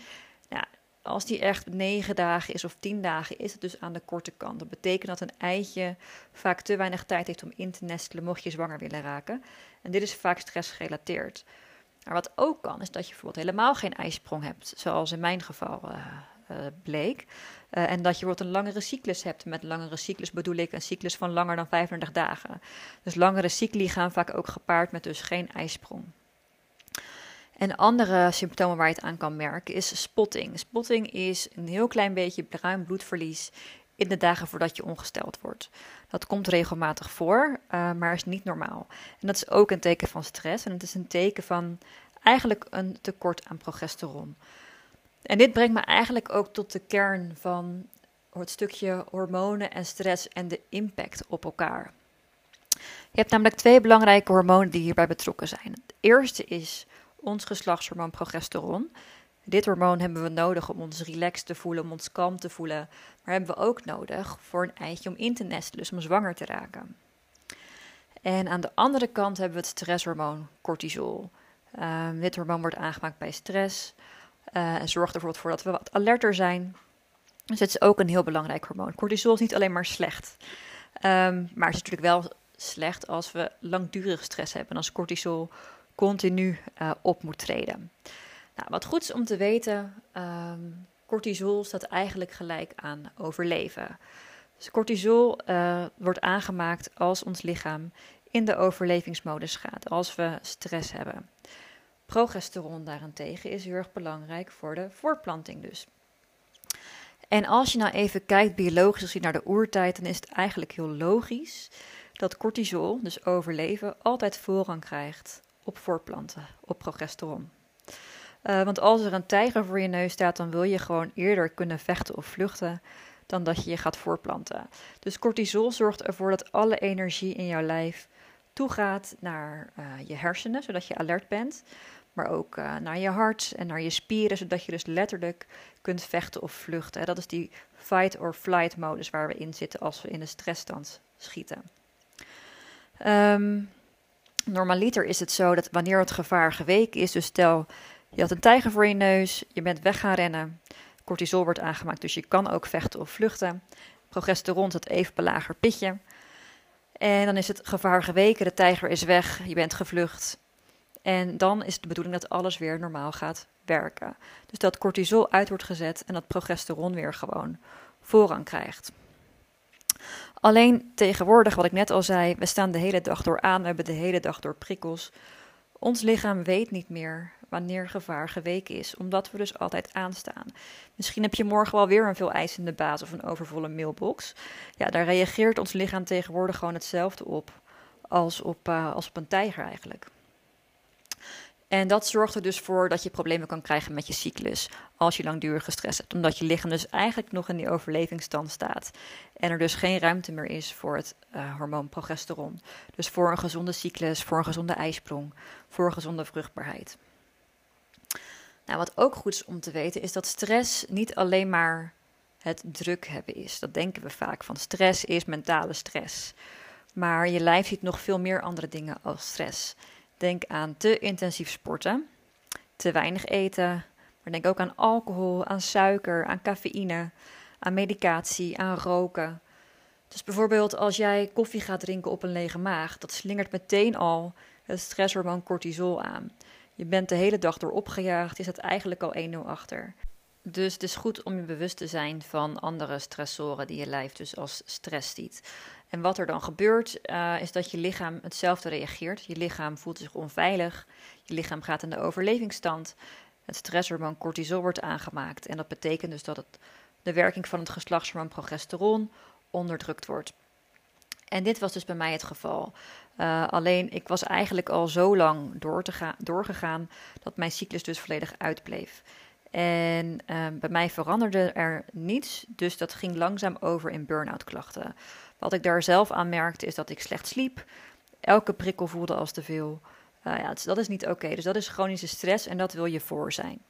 Nou, 0.49 0.63
als 1.01 1.25
die 1.25 1.39
echt 1.39 1.67
negen 1.67 2.15
dagen 2.15 2.53
is 2.53 2.63
of 2.63 2.75
tien 2.79 3.01
dagen, 3.01 3.37
is 3.37 3.51
het 3.51 3.61
dus 3.61 3.79
aan 3.79 3.93
de 3.93 3.99
korte 3.99 4.31
kant. 4.31 4.59
Dat 4.59 4.69
betekent 4.69 5.07
dat 5.07 5.21
een 5.21 5.37
eitje 5.37 5.95
vaak 6.31 6.61
te 6.61 6.75
weinig 6.75 7.03
tijd 7.03 7.27
heeft 7.27 7.43
om 7.43 7.51
in 7.55 7.71
te 7.71 7.85
nestelen, 7.85 8.23
mocht 8.23 8.43
je 8.43 8.49
zwanger 8.49 8.77
willen 8.77 9.01
raken. 9.01 9.43
En 9.81 9.91
dit 9.91 10.01
is 10.01 10.15
vaak 10.15 10.39
stressgerelateerd. 10.39 11.45
Maar 12.03 12.13
wat 12.13 12.31
ook 12.35 12.61
kan, 12.61 12.81
is 12.81 12.91
dat 12.91 13.03
je 13.03 13.09
bijvoorbeeld 13.09 13.45
helemaal 13.45 13.75
geen 13.75 13.93
ijsprong 13.93 14.43
hebt, 14.43 14.73
zoals 14.77 15.11
in 15.11 15.19
mijn 15.19 15.41
geval 15.41 15.81
uh, 15.85 16.07
uh, 16.51 16.57
bleek. 16.83 17.21
Uh, 17.71 17.91
en 17.91 18.01
dat 18.01 18.19
je 18.19 18.25
bijvoorbeeld 18.25 18.39
een 18.39 18.51
langere 18.51 18.81
cyclus 18.81 19.23
hebt. 19.23 19.45
Met 19.45 19.63
langere 19.63 19.95
cyclus 19.95 20.31
bedoel 20.31 20.55
ik 20.55 20.71
een 20.71 20.81
cyclus 20.81 21.15
van 21.15 21.31
langer 21.31 21.55
dan 21.55 21.67
35 21.67 22.11
dagen. 22.11 22.61
Dus 23.03 23.15
langere 23.15 23.49
cycli 23.49 23.89
gaan 23.89 24.11
vaak 24.11 24.37
ook 24.37 24.47
gepaard 24.47 24.91
met 24.91 25.03
dus 25.03 25.21
geen 25.21 25.49
ijsprong. 25.51 26.03
En 27.61 27.75
andere 27.75 28.31
symptomen 28.31 28.77
waar 28.77 28.87
je 28.87 28.93
het 28.93 29.03
aan 29.03 29.17
kan 29.17 29.35
merken 29.35 29.73
is 29.73 30.01
spotting. 30.01 30.59
Spotting 30.59 31.11
is 31.11 31.47
een 31.55 31.67
heel 31.67 31.87
klein 31.87 32.13
beetje 32.13 32.43
bruin 32.43 32.83
bloedverlies 32.83 33.51
in 33.95 34.07
de 34.07 34.17
dagen 34.17 34.47
voordat 34.47 34.75
je 34.75 34.85
ongesteld 34.85 35.37
wordt. 35.41 35.69
Dat 36.09 36.27
komt 36.27 36.47
regelmatig 36.47 37.11
voor, 37.11 37.59
uh, 37.71 37.91
maar 37.91 38.13
is 38.13 38.23
niet 38.23 38.43
normaal. 38.43 38.87
En 39.19 39.27
dat 39.27 39.35
is 39.35 39.49
ook 39.49 39.71
een 39.71 39.79
teken 39.79 40.07
van 40.07 40.23
stress 40.23 40.65
en 40.65 40.71
het 40.71 40.83
is 40.83 40.93
een 40.93 41.07
teken 41.07 41.43
van 41.43 41.77
eigenlijk 42.23 42.65
een 42.69 42.97
tekort 43.01 43.45
aan 43.47 43.57
progesteron. 43.57 44.35
En 45.21 45.37
dit 45.37 45.53
brengt 45.53 45.73
me 45.73 45.81
eigenlijk 45.81 46.33
ook 46.33 46.53
tot 46.53 46.71
de 46.71 46.79
kern 46.79 47.35
van 47.39 47.87
het 48.33 48.49
stukje 48.49 49.05
hormonen 49.09 49.71
en 49.71 49.85
stress 49.85 50.27
en 50.27 50.47
de 50.47 50.59
impact 50.69 51.23
op 51.27 51.45
elkaar. 51.45 51.93
Je 53.11 53.19
hebt 53.19 53.31
namelijk 53.31 53.55
twee 53.55 53.81
belangrijke 53.81 54.31
hormonen 54.31 54.69
die 54.69 54.81
hierbij 54.81 55.07
betrokken 55.07 55.47
zijn. 55.47 55.71
Het 55.71 55.93
eerste 55.99 56.43
is 56.43 56.85
ons 57.21 57.45
geslachtshormoon 57.45 58.09
progesteron. 58.09 58.91
Dit 59.43 59.65
hormoon 59.65 59.99
hebben 59.99 60.23
we 60.23 60.29
nodig 60.29 60.69
om 60.69 60.81
ons 60.81 61.01
relaxed 61.01 61.45
te 61.45 61.55
voelen, 61.55 61.83
om 61.83 61.91
ons 61.91 62.11
kalm 62.11 62.39
te 62.39 62.49
voelen. 62.49 62.89
Maar 63.23 63.33
hebben 63.33 63.55
we 63.55 63.61
ook 63.61 63.85
nodig 63.85 64.37
voor 64.41 64.63
een 64.63 64.75
eitje 64.75 65.09
om 65.09 65.15
in 65.15 65.35
te 65.35 65.43
nestelen, 65.43 65.79
dus 65.79 65.91
om 65.91 66.01
zwanger 66.01 66.35
te 66.35 66.45
raken. 66.45 66.95
En 68.21 68.47
aan 68.47 68.61
de 68.61 68.71
andere 68.73 69.07
kant 69.07 69.37
hebben 69.37 69.61
we 69.61 69.67
het 69.67 69.77
stresshormoon 69.77 70.47
cortisol. 70.61 71.29
Um, 71.79 72.19
dit 72.19 72.35
hormoon 72.35 72.61
wordt 72.61 72.75
aangemaakt 72.75 73.17
bij 73.17 73.31
stress 73.31 73.93
uh, 74.53 74.75
en 74.75 74.89
zorgt 74.89 75.15
ervoor 75.15 75.49
dat 75.49 75.63
we 75.63 75.71
wat 75.71 75.91
alerter 75.91 76.33
zijn. 76.33 76.75
Dus 77.45 77.59
het 77.59 77.69
is 77.69 77.81
ook 77.81 77.99
een 77.99 78.09
heel 78.09 78.23
belangrijk 78.23 78.65
hormoon. 78.65 78.95
Cortisol 78.95 79.33
is 79.33 79.39
niet 79.39 79.55
alleen 79.55 79.71
maar 79.71 79.85
slecht, 79.85 80.35
um, 80.95 81.49
maar 81.55 81.67
het 81.67 81.75
is 81.75 81.83
natuurlijk 81.83 82.01
wel 82.01 82.31
slecht 82.55 83.07
als 83.07 83.31
we 83.31 83.51
langdurig 83.59 84.23
stress 84.23 84.53
hebben. 84.53 84.71
En 84.71 84.77
als 84.77 84.91
cortisol 84.91 85.49
continu 86.07 86.57
uh, 86.81 86.91
op 87.01 87.23
moet 87.23 87.37
treden. 87.37 87.91
Nou, 88.55 88.67
wat 88.69 88.85
goed 88.85 89.01
is 89.01 89.13
om 89.13 89.25
te 89.25 89.37
weten, 89.37 89.93
um, 90.17 90.87
cortisol 91.05 91.63
staat 91.63 91.83
eigenlijk 91.83 92.31
gelijk 92.31 92.73
aan 92.75 93.11
overleven. 93.17 93.99
Dus 94.57 94.71
cortisol 94.71 95.39
uh, 95.49 95.85
wordt 95.97 96.21
aangemaakt 96.21 96.89
als 96.95 97.23
ons 97.23 97.41
lichaam 97.41 97.91
in 98.31 98.45
de 98.45 98.55
overlevingsmodus 98.55 99.55
gaat, 99.55 99.89
als 99.89 100.15
we 100.15 100.37
stress 100.41 100.91
hebben. 100.91 101.29
Progesteron 102.05 102.83
daarentegen 102.83 103.49
is 103.49 103.65
heel 103.65 103.73
erg 103.73 103.91
belangrijk 103.91 104.51
voor 104.51 104.75
de 104.75 104.87
voortplanting 104.89 105.61
dus. 105.61 105.85
En 107.27 107.45
als 107.45 107.71
je 107.71 107.77
nou 107.77 107.91
even 107.91 108.25
kijkt 108.25 108.55
biologisch 108.55 109.01
gezien 109.01 109.21
naar 109.21 109.33
de 109.33 109.47
oertijd, 109.47 109.95
dan 109.95 110.05
is 110.05 110.15
het 110.15 110.29
eigenlijk 110.29 110.71
heel 110.71 110.89
logisch 110.89 111.69
dat 112.13 112.37
cortisol, 112.37 112.99
dus 113.01 113.25
overleven, 113.25 113.95
altijd 114.01 114.37
voorrang 114.37 114.81
krijgt 114.81 115.41
op 115.63 115.77
voortplanten, 115.77 116.47
op 116.59 116.77
progesteron. 116.77 117.49
Uh, 118.43 118.63
want 118.63 118.79
als 118.79 119.01
er 119.01 119.13
een 119.13 119.25
tijger 119.25 119.65
voor 119.65 119.79
je 119.79 119.87
neus 119.87 120.11
staat, 120.11 120.37
dan 120.37 120.51
wil 120.51 120.63
je 120.63 120.79
gewoon 120.79 121.11
eerder 121.15 121.49
kunnen 121.49 121.79
vechten 121.79 122.17
of 122.17 122.25
vluchten 122.25 122.81
dan 123.25 123.43
dat 123.43 123.63
je 123.63 123.69
je 123.69 123.77
gaat 123.77 123.97
voortplanten. 123.97 124.69
Dus 124.99 125.19
cortisol 125.19 125.71
zorgt 125.71 126.03
ervoor 126.03 126.29
dat 126.29 126.51
alle 126.51 126.77
energie 126.77 127.33
in 127.33 127.47
jouw 127.47 127.61
lijf 127.61 128.07
toegaat 128.53 129.15
naar 129.19 129.69
uh, 129.79 129.85
je 130.07 130.15
hersenen, 130.15 130.63
zodat 130.63 130.85
je 130.85 130.95
alert 130.95 131.27
bent. 131.27 131.63
Maar 132.13 132.27
ook 132.27 132.57
uh, 132.57 132.77
naar 132.77 132.97
je 132.97 133.09
hart 133.09 133.53
en 133.57 133.67
naar 133.67 133.81
je 133.81 133.89
spieren, 133.89 134.37
zodat 134.37 134.65
je 134.65 134.71
dus 134.71 134.85
letterlijk 134.85 135.45
kunt 135.81 136.03
vechten 136.03 136.41
of 136.41 136.51
vluchten. 136.51 137.05
Dat 137.05 137.17
is 137.17 137.27
die 137.27 137.51
fight 137.75 138.19
or 138.19 138.33
flight 138.33 138.77
modus 138.77 139.09
waar 139.09 139.27
we 139.27 139.33
in 139.33 139.53
zitten 139.53 139.79
als 139.79 140.01
we 140.01 140.09
in 140.09 140.19
de 140.19 140.25
stressstand 140.25 141.01
schieten. 141.17 141.61
Um, 143.05 143.69
Normaliter 144.45 145.05
is 145.05 145.19
het 145.19 145.31
zo 145.31 145.55
dat 145.55 145.69
wanneer 145.71 145.99
het 145.99 146.11
gevaar 146.11 146.53
geweken 146.53 147.01
is, 147.01 147.11
dus 147.11 147.25
stel 147.25 147.65
je 148.13 148.21
had 148.21 148.31
een 148.31 148.39
tijger 148.39 148.71
voor 148.71 148.87
je 148.87 148.93
neus, 148.93 149.43
je 149.47 149.61
bent 149.61 149.81
weg 149.81 149.99
gaan 149.99 150.13
rennen, 150.13 150.61
cortisol 151.03 151.43
wordt 151.43 151.59
aangemaakt, 151.59 152.01
dus 152.01 152.13
je 152.13 152.25
kan 152.25 152.49
ook 152.49 152.65
vechten 152.65 152.99
of 152.99 153.09
vluchten. 153.09 153.63
Progesteron 154.09 154.71
zat 154.71 154.87
even 154.87 155.13
een 155.15 155.23
lager 155.23 155.55
pitje. 155.55 155.97
En 156.91 157.25
dan 157.25 157.37
is 157.37 157.47
het 157.47 157.61
gevaar 157.63 158.03
geweken, 158.03 158.45
de 158.45 158.53
tijger 158.53 158.89
is 158.89 159.03
weg, 159.03 159.47
je 159.47 159.53
bent 159.53 159.73
gevlucht. 159.73 160.37
En 161.01 161.37
dan 161.37 161.63
is 161.63 161.79
de 161.79 161.87
bedoeling 161.87 162.15
dat 162.19 162.29
alles 162.29 162.57
weer 162.57 162.79
normaal 162.79 163.11
gaat 163.11 163.47
werken. 163.65 164.15
Dus 164.45 164.59
dat 164.59 164.77
cortisol 164.77 165.31
uit 165.31 165.49
wordt 165.49 165.63
gezet 165.63 166.03
en 166.05 166.13
dat 166.13 166.27
progesteron 166.27 166.93
weer 166.93 167.13
gewoon 167.13 167.57
voorrang 168.01 168.45
krijgt. 168.45 168.91
Alleen 170.41 170.91
tegenwoordig, 170.95 171.55
wat 171.55 171.65
ik 171.65 171.71
net 171.71 171.89
al 171.89 172.03
zei, 172.03 172.35
we 172.35 172.45
staan 172.45 172.71
de 172.71 172.77
hele 172.77 173.01
dag 173.01 173.21
door 173.21 173.41
aan, 173.41 173.61
we 173.61 173.67
hebben 173.67 173.85
de 173.85 173.91
hele 173.91 174.19
dag 174.19 174.39
door 174.39 174.55
prikkels. 174.55 175.11
Ons 175.79 176.01
lichaam 176.01 176.43
weet 176.43 176.71
niet 176.71 176.89
meer 176.89 177.31
wanneer 177.49 177.89
gevaar 177.89 178.29
geweken 178.29 178.75
is, 178.75 178.95
omdat 178.95 179.31
we 179.31 179.37
dus 179.37 179.59
altijd 179.59 179.93
aanstaan. 179.93 180.45
Misschien 180.95 181.23
heb 181.23 181.33
je 181.33 181.43
morgen 181.43 181.77
wel 181.77 181.87
weer 181.87 182.07
een 182.07 182.15
veel 182.15 182.31
eisende 182.31 182.73
baas 182.73 183.01
of 183.01 183.11
een 183.11 183.23
overvolle 183.23 183.69
mailbox. 183.69 184.35
Ja, 184.77 184.87
daar 184.87 185.05
reageert 185.05 185.57
ons 185.57 185.73
lichaam 185.73 186.03
tegenwoordig 186.03 186.57
gewoon 186.57 186.73
hetzelfde 186.73 187.25
op 187.25 187.51
als 188.01 188.41
op, 188.41 188.67
uh, 188.69 188.93
als 188.93 189.07
op 189.07 189.17
een 189.17 189.27
tijger 189.27 189.63
eigenlijk. 189.63 190.07
En 191.71 191.87
dat 191.87 192.07
zorgt 192.07 192.35
er 192.35 192.41
dus 192.41 192.59
voor 192.59 192.89
dat 192.89 193.03
je 193.03 193.09
problemen 193.09 193.47
kan 193.47 193.61
krijgen 193.61 193.93
met 193.93 194.07
je 194.07 194.13
cyclus 194.13 194.69
als 194.95 195.17
je 195.17 195.23
langdurige 195.23 195.71
stress 195.71 195.97
hebt, 195.97 196.13
omdat 196.13 196.37
je 196.37 196.45
lichaam 196.45 196.69
dus 196.69 196.87
eigenlijk 196.89 197.31
nog 197.31 197.49
in 197.49 197.57
die 197.57 197.69
overlevingsstand 197.69 198.51
staat 198.51 198.91
en 199.33 199.51
er 199.51 199.57
dus 199.57 199.75
geen 199.75 199.99
ruimte 199.99 200.31
meer 200.31 200.45
is 200.45 200.73
voor 200.73 200.95
het 200.95 201.15
uh, 201.35 201.57
hormoon 201.57 201.89
progesteron. 201.89 202.61
Dus 202.95 203.07
voor 203.07 203.31
een 203.31 203.37
gezonde 203.37 203.71
cyclus, 203.71 204.23
voor 204.23 204.37
een 204.37 204.43
gezonde 204.43 204.73
ijsprong, 204.73 205.33
voor 205.69 205.85
een 205.85 205.93
gezonde 205.93 206.25
vruchtbaarheid. 206.25 206.97
Nou, 208.65 208.77
wat 208.77 208.97
ook 208.97 209.15
goed 209.15 209.33
is 209.33 209.45
om 209.45 209.59
te 209.59 209.71
weten 209.71 210.01
is 210.01 210.11
dat 210.11 210.25
stress 210.25 210.85
niet 210.87 211.15
alleen 211.15 211.49
maar 211.49 211.93
het 212.37 212.63
druk 212.65 213.07
hebben 213.07 213.35
is. 213.35 213.59
Dat 213.59 213.73
denken 213.73 214.03
we 214.03 214.09
vaak 214.09 214.43
van 214.43 214.55
stress 214.55 215.05
is 215.05 215.25
mentale 215.25 215.73
stress. 215.73 216.33
Maar 216.93 217.29
je 217.29 217.39
lijf 217.39 217.67
ziet 217.67 217.81
nog 217.81 217.99
veel 217.99 218.19
meer 218.19 218.41
andere 218.41 218.67
dingen 218.67 218.97
als 219.01 219.27
stress. 219.27 219.75
Denk 220.21 220.43
aan 220.47 220.77
te 220.77 220.99
intensief 220.99 221.49
sporten, 221.49 222.07
te 222.75 222.91
weinig 222.91 223.25
eten, 223.25 223.85
maar 224.23 224.31
denk 224.31 224.45
ook 224.45 224.59
aan 224.59 224.75
alcohol, 224.75 225.45
aan 225.45 225.61
suiker, 225.61 226.25
aan 226.25 226.41
cafeïne, 226.41 227.09
aan 227.59 227.73
medicatie, 227.73 228.57
aan 228.57 228.77
roken. 228.77 229.41
Dus 230.07 230.23
bijvoorbeeld 230.23 230.77
als 230.77 230.97
jij 230.97 231.29
koffie 231.33 231.61
gaat 231.61 231.79
drinken 231.79 232.11
op 232.11 232.23
een 232.23 232.31
lege 232.31 232.57
maag, 232.57 232.97
dat 232.97 233.11
slingert 233.11 233.51
meteen 233.51 233.95
al 233.95 234.33
het 234.63 234.79
stresshormoon 234.79 235.43
cortisol 235.43 236.01
aan. 236.01 236.31
Je 236.75 236.85
bent 236.85 237.09
de 237.09 237.15
hele 237.15 237.37
dag 237.37 237.57
door 237.57 237.71
opgejaagd, 237.71 238.37
je 238.37 238.43
staat 238.43 238.57
eigenlijk 238.57 239.03
al 239.03 239.15
1-0 239.15 239.37
achter. 239.45 239.93
Dus 240.41 240.73
het 240.73 240.83
is 240.83 240.95
goed 240.95 241.23
om 241.23 241.35
je 241.35 241.41
bewust 241.41 241.77
te 241.77 241.87
zijn 241.87 242.21
van 242.21 242.59
andere 242.59 242.99
stressoren 242.99 243.67
die 243.67 243.77
je 243.77 243.85
lijf 243.85 244.13
dus 244.13 244.35
als 244.35 244.61
stress 244.65 245.13
ziet. 245.13 245.41
En 245.91 246.01
wat 246.01 246.17
er 246.17 246.25
dan 246.25 246.41
gebeurt, 246.43 246.99
uh, 247.05 247.41
is 247.41 247.51
dat 247.51 247.71
je 247.71 247.77
lichaam 247.77 248.19
hetzelfde 248.21 248.69
reageert. 248.69 249.25
Je 249.25 249.35
lichaam 249.35 249.77
voelt 249.77 249.97
zich 249.97 250.13
onveilig, 250.13 250.87
je 251.23 251.33
lichaam 251.33 251.61
gaat 251.61 251.83
in 251.83 251.89
de 251.89 251.99
overlevingsstand. 251.99 252.95
Het 253.45 253.55
stresshormoon 253.55 254.17
cortisol 254.17 254.61
wordt 254.61 254.81
aangemaakt. 254.81 255.45
En 255.45 255.57
dat 255.57 255.67
betekent 255.67 256.11
dus 256.11 256.23
dat 256.23 256.35
het, 256.35 256.59
de 257.03 257.13
werking 257.13 257.47
van 257.47 257.59
het 257.59 257.69
geslachtshormoon 257.69 258.27
progesteron 258.27 259.11
onderdrukt 259.49 260.05
wordt. 260.05 260.33
En 261.27 261.43
dit 261.43 261.59
was 261.59 261.73
dus 261.73 261.85
bij 261.85 261.95
mij 261.95 262.11
het 262.11 262.23
geval. 262.23 262.73
Uh, 263.17 263.47
alleen 263.47 263.91
ik 263.91 264.07
was 264.07 264.23
eigenlijk 264.23 264.69
al 264.69 264.87
zo 264.87 265.17
lang 265.17 265.59
door 265.59 265.83
te 265.83 265.91
gaan, 265.91 266.15
doorgegaan 266.17 266.89
dat 267.23 267.37
mijn 267.37 267.51
cyclus 267.51 267.83
dus 267.83 267.99
volledig 267.99 268.33
uitbleef. 268.37 269.03
En 269.51 270.05
uh, 270.05 270.47
bij 270.51 270.69
mij 270.69 270.89
veranderde 270.89 271.51
er 271.51 271.85
niets, 271.91 272.45
dus 272.47 272.77
dat 272.77 272.93
ging 272.93 273.15
langzaam 273.15 273.57
over 273.59 273.91
in 273.91 274.05
burn-out 274.05 274.43
klachten. 274.43 274.95
Wat 275.39 275.53
ik 275.53 275.63
daar 275.63 275.83
zelf 275.83 276.11
aan 276.11 276.29
merkte 276.29 276.65
is 276.65 276.75
dat 276.75 276.89
ik 276.89 277.01
slecht 277.01 277.27
sliep, 277.27 277.65
elke 278.19 278.53
prikkel 278.53 278.87
voelde 278.87 279.15
als 279.15 279.31
te 279.31 279.43
veel. 279.43 279.81
Uh, 280.27 280.37
ja, 280.37 280.53
dat 280.63 280.77
is 280.77 280.87
niet 280.87 281.07
oké. 281.07 281.35
Dus 281.35 281.43
dat 281.43 281.55
is 281.55 281.67
chronische 281.67 282.07
stress 282.07 282.47
en 282.47 282.57
dat 282.57 282.73
wil 282.73 282.85
je 282.85 282.99
voor 282.99 283.33
zijn. 283.33 283.61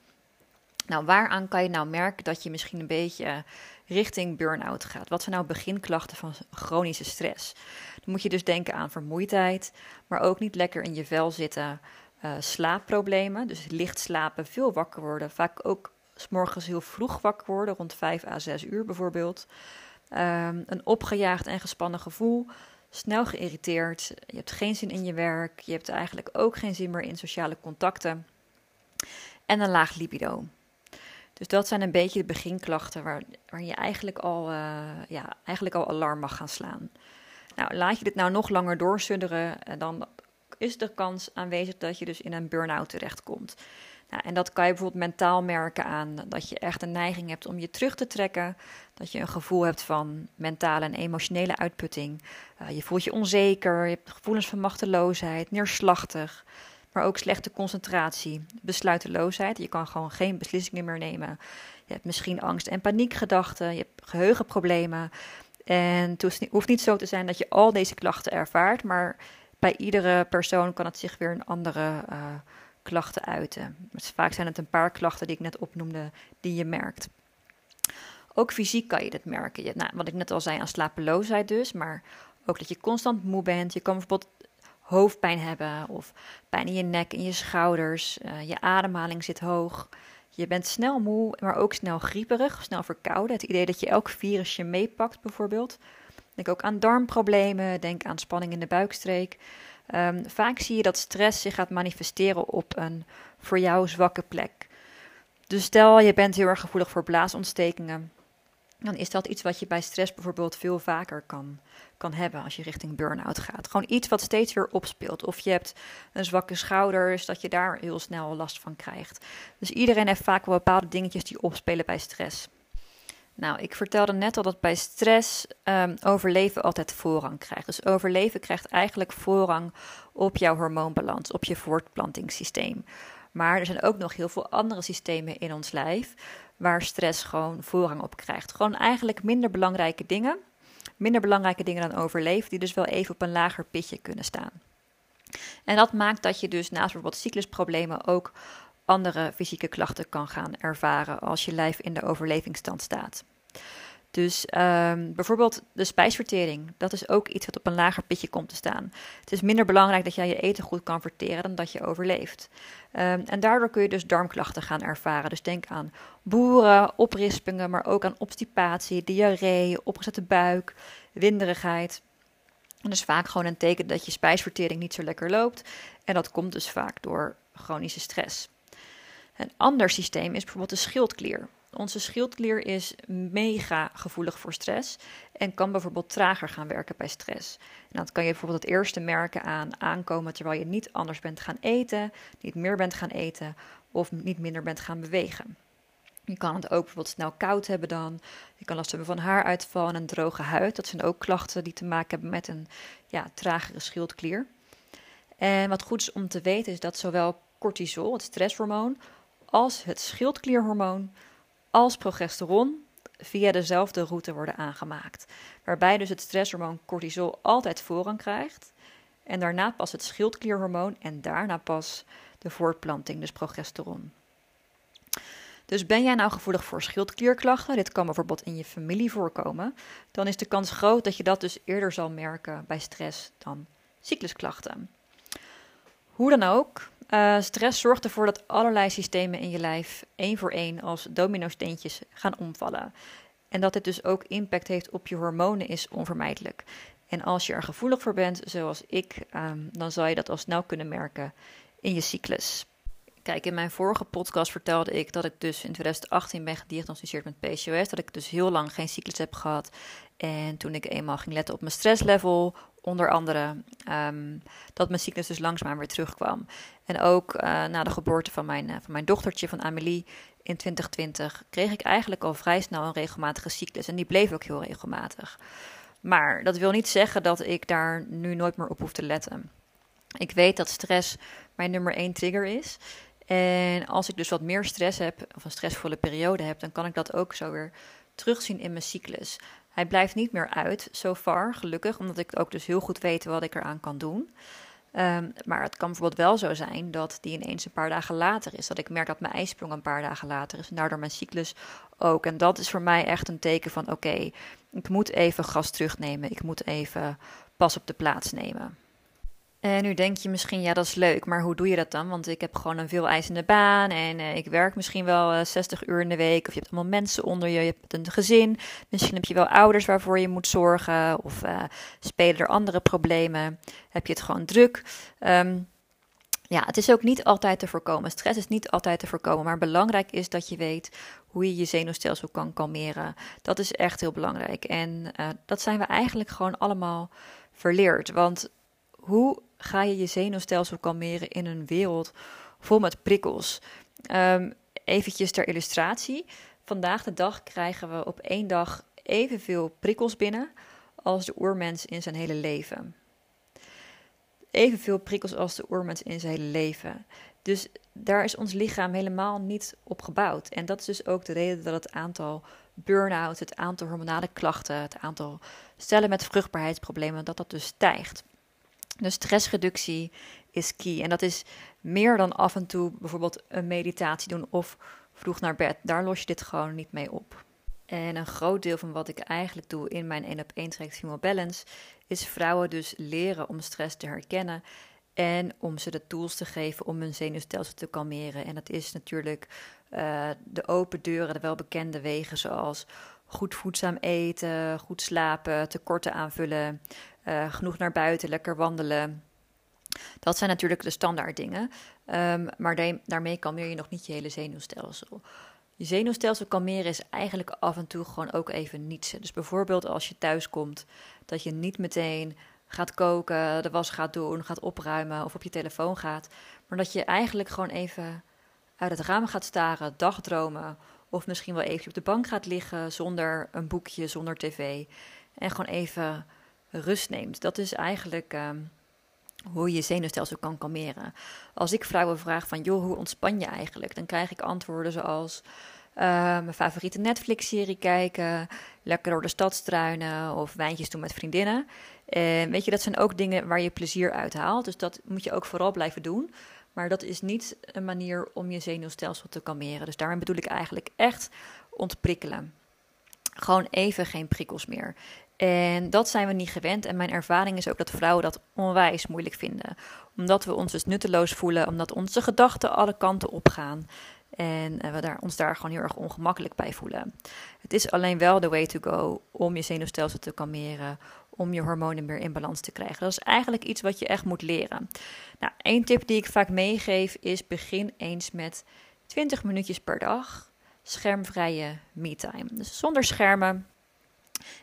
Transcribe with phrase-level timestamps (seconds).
[0.85, 3.43] Nou, waaraan kan je nou merken dat je misschien een beetje
[3.85, 5.09] richting burn-out gaat?
[5.09, 7.53] Wat zijn nou beginklachten van chronische stress?
[7.95, 9.73] Dan moet je dus denken aan vermoeidheid,
[10.07, 11.79] maar ook niet lekker in je vel zitten.
[12.25, 15.31] Uh, slaapproblemen, dus licht slapen, veel wakker worden.
[15.31, 19.47] Vaak ook s morgens heel vroeg wakker worden, rond 5 à 6 uur bijvoorbeeld.
[20.13, 22.47] Um, een opgejaagd en gespannen gevoel,
[22.89, 26.89] snel geïrriteerd, je hebt geen zin in je werk, je hebt eigenlijk ook geen zin
[26.89, 28.27] meer in sociale contacten
[29.45, 30.43] en een laag libido.
[31.33, 35.75] Dus dat zijn een beetje de beginklachten waar, waar je eigenlijk al, uh, ja, eigenlijk
[35.75, 36.89] al alarm mag gaan slaan.
[37.55, 40.07] Nou, laat je dit nou nog langer doorsudderen, dan
[40.61, 43.55] is de kans aanwezig dat je dus in een burn-out terechtkomt.
[44.09, 47.45] Nou, en dat kan je bijvoorbeeld mentaal merken aan dat je echt een neiging hebt
[47.45, 48.57] om je terug te trekken.
[48.93, 52.23] Dat je een gevoel hebt van mentale en emotionele uitputting.
[52.61, 56.45] Uh, je voelt je onzeker, je hebt gevoelens van machteloosheid, neerslachtig.
[56.91, 59.57] Maar ook slechte concentratie, besluiteloosheid.
[59.57, 61.39] Je kan gewoon geen beslissingen meer nemen.
[61.85, 63.71] Je hebt misschien angst- en paniekgedachten.
[63.71, 65.11] Je hebt geheugenproblemen.
[65.63, 68.83] En het hoeft niet zo te zijn dat je al deze klachten ervaart.
[68.83, 69.15] Maar
[69.61, 72.33] bij iedere persoon kan het zich weer een andere uh,
[72.81, 73.75] klachten uiten.
[73.91, 77.09] Dus vaak zijn het een paar klachten die ik net opnoemde, die je merkt.
[78.33, 79.63] Ook fysiek kan je dit merken.
[79.63, 82.03] Je, nou, wat ik net al zei aan slapeloosheid dus, maar
[82.45, 83.73] ook dat je constant moe bent.
[83.73, 84.29] Je kan bijvoorbeeld
[84.79, 86.13] hoofdpijn hebben of
[86.49, 88.17] pijn in je nek, in je schouders.
[88.21, 89.89] Uh, je ademhaling zit hoog.
[90.29, 93.35] Je bent snel moe, maar ook snel grieperig, snel verkouden.
[93.35, 95.77] Het idee dat je elk virusje meepakt bijvoorbeeld.
[96.43, 99.37] Denk ook aan darmproblemen, denk aan spanning in de buikstreek.
[99.95, 103.05] Um, vaak zie je dat stress zich gaat manifesteren op een
[103.39, 104.67] voor jou zwakke plek.
[105.47, 108.11] Dus stel je bent heel erg gevoelig voor blaasontstekingen,
[108.79, 111.59] dan is dat iets wat je bij stress bijvoorbeeld veel vaker kan,
[111.97, 113.67] kan hebben als je richting burn-out gaat.
[113.67, 115.25] Gewoon iets wat steeds weer opspeelt.
[115.25, 115.73] Of je hebt
[116.13, 119.25] een zwakke schouders, dat je daar heel snel last van krijgt.
[119.57, 122.47] Dus iedereen heeft vaak wel bepaalde dingetjes die opspelen bij stress.
[123.41, 127.65] Nou, ik vertelde net al dat bij stress um, overleven altijd voorrang krijgt.
[127.65, 129.73] Dus overleven krijgt eigenlijk voorrang
[130.11, 132.85] op jouw hormoonbalans, op je voortplantingssysteem.
[133.31, 136.13] Maar er zijn ook nog heel veel andere systemen in ons lijf
[136.57, 138.53] waar stress gewoon voorrang op krijgt.
[138.53, 140.37] Gewoon eigenlijk minder belangrijke dingen.
[140.97, 144.51] Minder belangrijke dingen dan overleven, die dus wel even op een lager pitje kunnen staan.
[145.65, 148.31] En dat maakt dat je dus naast bijvoorbeeld cyclusproblemen ook
[148.85, 153.23] andere fysieke klachten kan gaan ervaren als je lijf in de overlevingsstand staat.
[154.11, 158.49] Dus um, bijvoorbeeld de spijsvertering, dat is ook iets wat op een lager pitje komt
[158.49, 158.91] te staan.
[159.19, 162.49] Het is minder belangrijk dat jij je eten goed kan verteren dan dat je overleeft.
[162.93, 165.29] Um, en daardoor kun je dus darmklachten gaan ervaren.
[165.29, 170.75] Dus denk aan boeren, oprispingen, maar ook aan obstipatie, diarree, opgezette buik,
[171.11, 172.01] winderigheid.
[172.67, 175.69] En dat is vaak gewoon een teken dat je spijsvertering niet zo lekker loopt.
[176.03, 178.49] En dat komt dus vaak door chronische stress.
[179.37, 181.47] Een ander systeem is bijvoorbeeld de schildklier.
[181.77, 184.97] Onze schildklier is mega gevoelig voor stress
[185.31, 187.57] en kan bijvoorbeeld trager gaan werken bij stress.
[187.91, 191.39] En dat kan je bijvoorbeeld het eerste merken aan aankomen terwijl je niet anders bent
[191.39, 193.55] gaan eten, niet meer bent gaan eten
[193.91, 195.57] of niet minder bent gaan bewegen.
[196.25, 198.19] Je kan het ook bijvoorbeeld snel koud hebben dan.
[198.55, 200.75] Je kan last hebben van haaruitval en een droge huid.
[200.75, 202.67] Dat zijn ook klachten die te maken hebben met een
[203.07, 204.47] ja, tragere schildklier.
[205.37, 208.97] En wat goed is om te weten is dat zowel cortisol, het stresshormoon,
[209.45, 211.11] als het schildklierhormoon,
[211.71, 212.85] als progesteron
[213.17, 215.25] via dezelfde route worden aangemaakt.
[215.63, 218.73] Waarbij dus het stresshormoon cortisol altijd voorrang krijgt.
[219.23, 222.05] En daarna pas het schildklierhormoon en daarna pas
[222.37, 224.11] de voortplanting, dus progesteron.
[225.65, 229.75] Dus ben jij nou gevoelig voor schildklierklachten, dit kan bijvoorbeeld in je familie voorkomen,
[230.11, 233.65] dan is de kans groot dat je dat dus eerder zal merken bij stress dan
[234.01, 234.89] cyclusklachten.
[236.11, 240.51] Hoe dan ook, uh, stress zorgt ervoor dat allerlei systemen in je lijf één voor
[240.51, 242.93] één als domino-steentjes gaan omvallen.
[243.49, 246.63] En dat dit dus ook impact heeft op je hormonen is onvermijdelijk.
[247.07, 250.37] En als je er gevoelig voor bent, zoals ik, um, dan zal je dat al
[250.37, 251.33] snel kunnen merken
[251.79, 252.65] in je cyclus.
[253.21, 257.39] Kijk, in mijn vorige podcast vertelde ik dat ik dus in 2018 ben gediagnosticeerd met
[257.39, 257.89] PCOS.
[257.89, 259.69] Dat ik dus heel lang geen cyclus heb gehad.
[260.17, 263.55] En toen ik eenmaal ging letten op mijn stresslevel, onder andere,
[263.89, 264.41] um,
[264.73, 266.45] dat mijn cyclus dus langzaam weer terugkwam.
[266.85, 270.05] En ook uh, na de geboorte van mijn, uh, van mijn dochtertje, van Amelie,
[270.43, 273.87] in 2020, kreeg ik eigenlijk al vrij snel een regelmatige cyclus.
[273.87, 275.39] En die bleef ook heel regelmatig.
[275.99, 279.51] Maar dat wil niet zeggen dat ik daar nu nooit meer op hoef te letten.
[280.17, 281.15] Ik weet dat stress
[281.55, 282.77] mijn nummer één trigger is.
[283.25, 286.85] En als ik dus wat meer stress heb, of een stressvolle periode heb, dan kan
[286.85, 287.71] ik dat ook zo weer
[288.15, 289.37] terugzien in mijn cyclus.
[289.71, 293.25] Hij blijft niet meer uit, so far, gelukkig, omdat ik ook dus heel goed weet
[293.25, 294.29] wat ik eraan kan doen.
[294.95, 298.57] Um, maar het kan bijvoorbeeld wel zo zijn dat die ineens een paar dagen later
[298.57, 298.67] is.
[298.67, 300.69] Dat ik merk dat mijn ijsprong een paar dagen later is.
[300.69, 301.55] En daardoor mijn cyclus
[301.97, 302.25] ook.
[302.25, 304.31] En dat is voor mij echt een teken van: oké,
[304.71, 306.31] ik moet even gas terugnemen.
[306.31, 307.17] Ik moet even
[307.57, 308.77] pas op de plaats nemen.
[309.61, 312.09] En nu denk je misschien, ja, dat is leuk, maar hoe doe je dat dan?
[312.09, 315.39] Want ik heb gewoon een veel eisende baan en uh, ik werk misschien wel uh,
[315.39, 316.47] eh, 60 uur in de week.
[316.47, 318.57] Of je hebt allemaal mensen onder je, je hebt een gezin.
[318.89, 321.23] Misschien heb je wel ouders waarvoor je moet zorgen.
[321.23, 321.63] Of uh,
[321.99, 323.59] spelen er andere problemen.
[323.89, 324.83] Heb je het gewoon druk.
[325.19, 325.67] Um,
[326.41, 328.11] ja, het is ook niet altijd te voorkomen.
[328.11, 329.45] Stress is niet altijd te voorkomen.
[329.45, 333.15] Maar belangrijk is dat je weet hoe je je zenuwstelsel kan kalmeren.
[333.41, 334.63] Dat is echt heel belangrijk.
[334.63, 335.11] En
[335.45, 337.09] dat zijn we eigenlijk gewoon allemaal
[337.51, 338.11] verleerd.
[338.11, 338.49] Want
[339.01, 342.11] hoe ga je je zenuwstelsel kalmeren in een wereld
[342.59, 343.61] vol met prikkels?
[344.11, 346.25] Um, eventjes ter illustratie.
[346.63, 350.49] Vandaag de dag krijgen we op één dag evenveel prikkels binnen
[350.95, 352.95] als de oermens in zijn hele leven.
[354.51, 357.05] Evenveel prikkels als de oermens in zijn hele leven.
[357.41, 360.47] Dus daar is ons lichaam helemaal niet op gebouwd.
[360.47, 362.43] En dat is dus ook de reden dat het aantal
[362.73, 365.39] burn-out, het aantal hormonale klachten, het aantal
[365.77, 368.23] stellen met vruchtbaarheidsproblemen, dat dat dus stijgt.
[369.01, 370.11] Dus stressreductie
[370.51, 371.01] is key.
[371.01, 371.43] En dat is
[371.79, 374.77] meer dan af en toe bijvoorbeeld een meditatie doen of
[375.13, 375.77] vroeg naar bed.
[375.83, 377.45] Daar los je dit gewoon niet mee op.
[377.85, 380.97] En een groot deel van wat ik eigenlijk doe in mijn 1 op 1 traject
[380.97, 381.65] Female Balance
[382.07, 384.63] is vrouwen dus leren om stress te herkennen
[385.13, 388.45] en om ze de tools te geven om hun zenuwstelsel te kalmeren.
[388.45, 389.47] En dat is natuurlijk
[389.91, 392.85] uh, de open deuren, de welbekende wegen zoals
[393.31, 396.81] goed voedzaam eten, goed slapen, tekorten aanvullen,
[397.25, 399.23] uh, genoeg naar buiten, lekker wandelen.
[400.19, 401.71] Dat zijn natuurlijk de standaard dingen.
[402.05, 405.21] Um, maar daarmee kalmeer je nog niet je hele zenuwstelsel.
[405.75, 409.11] Je zenuwstelsel kalmeren is eigenlijk af en toe gewoon ook even niets.
[409.11, 410.85] Dus bijvoorbeeld als je thuis komt,
[411.25, 415.49] dat je niet meteen gaat koken, de was gaat doen, gaat opruimen of op je
[415.49, 416.27] telefoon gaat.
[416.67, 418.23] Maar dat je eigenlijk gewoon even
[418.75, 420.77] uit het raam gaat staren, dagdromen.
[421.11, 424.85] Of misschien wel even op de bank gaat liggen zonder een boekje, zonder tv.
[425.33, 426.25] En gewoon even
[426.69, 427.41] rust neemt.
[427.41, 428.49] Dat is eigenlijk uh,
[429.53, 431.13] hoe je je zenuwstelsel kan kalmeren.
[431.53, 433.95] Als ik vrouwen vraag van, joh, hoe ontspan je eigenlijk?
[433.95, 435.41] Dan krijg ik antwoorden zoals...
[435.95, 438.47] Uh, mijn favoriete Netflix-serie kijken,
[438.83, 441.67] lekker door de stad struinen of wijntjes doen met vriendinnen.
[442.05, 444.65] En weet je, dat zijn ook dingen waar je plezier uit haalt.
[444.65, 446.33] Dus dat moet je ook vooral blijven doen.
[446.73, 449.85] Maar dat is niet een manier om je zenuwstelsel te kalmeren.
[449.85, 451.29] Dus daarom bedoel ik eigenlijk echt
[451.69, 452.53] ontprikkelen.
[453.33, 454.95] Gewoon even geen prikkels meer.
[455.35, 456.85] En dat zijn we niet gewend.
[456.85, 459.75] En mijn ervaring is ook dat vrouwen dat onwijs moeilijk vinden.
[460.17, 463.87] Omdat we ons dus nutteloos voelen, omdat onze gedachten alle kanten opgaan.
[464.31, 467.13] En eh, we daar, ons daar gewoon heel erg ongemakkelijk bij voelen.
[467.61, 471.61] Het is alleen wel de way to go om je zenuwstelsel te kalmeren, om je
[471.61, 472.99] hormonen meer in balans te krijgen.
[472.99, 474.89] Dat is eigenlijk iets wat je echt moet leren.
[475.39, 478.63] Nou, één tip die ik vaak meegeef is: begin eens met
[479.05, 480.51] 20 minuutjes per dag
[480.83, 482.47] schermvrije me-time.
[482.51, 483.67] Dus zonder schermen,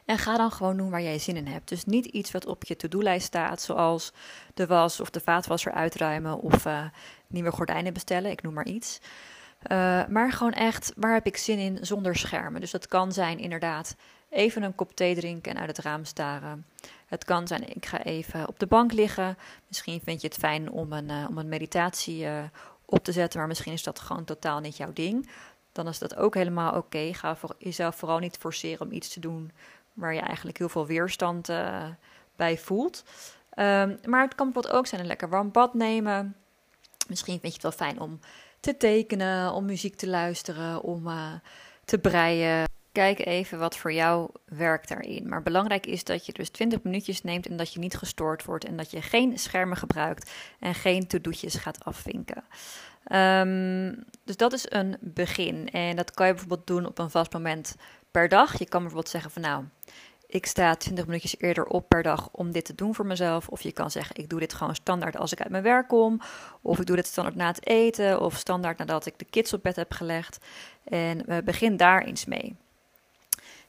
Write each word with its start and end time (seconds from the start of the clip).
en 0.04 0.18
ga 0.18 0.36
dan 0.36 0.52
gewoon 0.52 0.76
doen 0.76 0.90
waar 0.90 1.02
jij 1.02 1.18
zin 1.18 1.36
in 1.36 1.46
hebt. 1.46 1.68
Dus 1.68 1.84
niet 1.84 2.06
iets 2.06 2.30
wat 2.30 2.46
op 2.46 2.64
je 2.64 2.76
to-do-lijst 2.76 3.26
staat, 3.26 3.62
zoals 3.62 4.12
de 4.54 4.66
was 4.66 5.00
of 5.00 5.10
de 5.10 5.20
vaatwasser 5.20 5.72
uitruimen 5.72 6.40
of 6.40 6.66
uh, 6.66 6.84
nieuwe 7.26 7.50
gordijnen 7.50 7.92
bestellen, 7.92 8.30
ik 8.30 8.42
noem 8.42 8.54
maar 8.54 8.66
iets. 8.66 9.00
Uh, 9.62 10.06
maar 10.06 10.32
gewoon 10.32 10.52
echt, 10.52 10.92
waar 10.96 11.14
heb 11.14 11.26
ik 11.26 11.36
zin 11.36 11.58
in 11.58 11.78
zonder 11.80 12.16
schermen? 12.16 12.60
Dus 12.60 12.70
dat 12.70 12.88
kan 12.88 13.12
zijn 13.12 13.38
inderdaad 13.38 13.96
even 14.30 14.62
een 14.62 14.74
kop 14.74 14.96
thee 14.96 15.14
drinken 15.14 15.52
en 15.52 15.58
uit 15.58 15.76
het 15.76 15.78
raam 15.78 16.04
staren. 16.04 16.66
Het 17.06 17.24
kan 17.24 17.46
zijn, 17.46 17.74
ik 17.74 17.86
ga 17.86 18.02
even 18.02 18.48
op 18.48 18.58
de 18.58 18.66
bank 18.66 18.92
liggen. 18.92 19.38
Misschien 19.68 20.00
vind 20.04 20.20
je 20.20 20.26
het 20.28 20.36
fijn 20.36 20.70
om 20.70 20.92
een, 20.92 21.08
uh, 21.08 21.26
om 21.28 21.38
een 21.38 21.48
meditatie 21.48 22.26
op 22.84 23.04
te 23.04 23.12
zetten, 23.12 23.38
maar 23.38 23.48
misschien 23.48 23.72
is 23.72 23.82
dat 23.82 23.98
gewoon 23.98 24.24
totaal 24.24 24.60
niet 24.60 24.76
jouw 24.76 24.92
ding. 24.92 25.28
Dan 25.72 25.88
is 25.88 25.98
dat 25.98 26.16
ook 26.16 26.34
helemaal 26.34 26.74
oké. 26.74 27.14
Ga 27.14 27.36
voor 27.36 27.54
jezelf 27.58 27.96
vooral 27.96 28.18
niet 28.18 28.36
forceren 28.36 28.86
om 28.86 28.92
iets 28.92 29.08
te 29.08 29.20
doen 29.20 29.52
waar 29.92 30.14
je 30.14 30.20
eigenlijk 30.20 30.58
heel 30.58 30.68
veel 30.68 30.86
weerstand 30.86 31.50
bij 32.36 32.58
voelt. 32.58 33.04
Um, 33.58 33.98
maar 34.04 34.22
het 34.22 34.34
kan 34.34 34.46
bijvoorbeeld 34.46 34.70
ook 34.74 34.86
zijn 34.86 35.00
een 35.00 35.06
lekker 35.06 35.28
warm 35.28 35.50
bad 35.50 35.74
nemen. 35.74 36.36
Misschien 37.08 37.40
vind 37.40 37.54
je 37.54 37.68
het 37.68 37.76
wel 37.76 37.88
fijn 37.88 38.00
om 38.00 38.20
te 38.60 38.76
tekenen, 38.76 39.52
om 39.52 39.64
muziek 39.64 39.96
te 39.96 40.08
luisteren, 40.08 40.82
om 40.82 41.06
uh, 41.06 41.32
te 41.84 41.98
breien. 41.98 42.66
Kijk 42.92 43.26
even 43.26 43.58
wat 43.58 43.76
voor 43.76 43.92
jou 43.92 44.30
werkt 44.44 44.88
daarin. 44.88 45.28
Maar 45.28 45.42
belangrijk 45.42 45.86
is 45.86 46.04
dat 46.04 46.26
je 46.26 46.32
dus 46.32 46.48
20 46.48 46.82
minuutjes 46.82 47.22
neemt 47.22 47.46
en 47.46 47.56
dat 47.56 47.72
je 47.72 47.78
niet 47.78 47.96
gestoord 47.96 48.44
wordt 48.44 48.64
en 48.64 48.76
dat 48.76 48.90
je 48.90 49.02
geen 49.02 49.38
schermen 49.38 49.76
gebruikt 49.76 50.30
en 50.58 50.74
geen 50.74 51.06
to-do'tjes 51.06 51.54
gaat 51.54 51.84
afvinken. 51.84 52.44
Um, 53.12 54.04
dus 54.24 54.36
dat 54.36 54.52
is 54.52 54.66
een 54.68 54.96
begin. 55.00 55.70
En 55.70 55.96
dat 55.96 56.10
kan 56.10 56.26
je 56.26 56.32
bijvoorbeeld 56.32 56.66
doen 56.66 56.86
op 56.86 56.98
een 56.98 57.10
vast 57.10 57.32
moment 57.32 57.76
per 58.10 58.28
dag. 58.28 58.58
Je 58.58 58.68
kan 58.68 58.80
bijvoorbeeld 58.80 59.12
zeggen 59.12 59.30
van 59.30 59.42
nou, 59.42 59.64
ik 60.30 60.46
sta 60.46 60.74
20 60.74 61.06
minuutjes 61.06 61.38
eerder 61.38 61.66
op 61.66 61.88
per 61.88 62.02
dag 62.02 62.28
om 62.32 62.52
dit 62.52 62.64
te 62.64 62.74
doen 62.74 62.94
voor 62.94 63.06
mezelf. 63.06 63.48
Of 63.48 63.60
je 63.60 63.72
kan 63.72 63.90
zeggen, 63.90 64.16
ik 64.16 64.28
doe 64.28 64.40
dit 64.40 64.54
gewoon 64.54 64.74
standaard 64.74 65.16
als 65.16 65.32
ik 65.32 65.40
uit 65.40 65.50
mijn 65.50 65.62
werk 65.62 65.88
kom. 65.88 66.20
Of 66.62 66.78
ik 66.78 66.86
doe 66.86 66.96
dit 66.96 67.06
standaard 67.06 67.36
na 67.36 67.46
het 67.46 67.66
eten. 67.66 68.20
Of 68.20 68.36
standaard 68.36 68.78
nadat 68.78 69.06
ik 69.06 69.18
de 69.18 69.24
kids 69.24 69.52
op 69.52 69.62
bed 69.62 69.76
heb 69.76 69.92
gelegd. 69.92 70.38
En 70.84 71.44
begin 71.44 71.76
daar 71.76 72.02
eens 72.02 72.24
mee. 72.24 72.56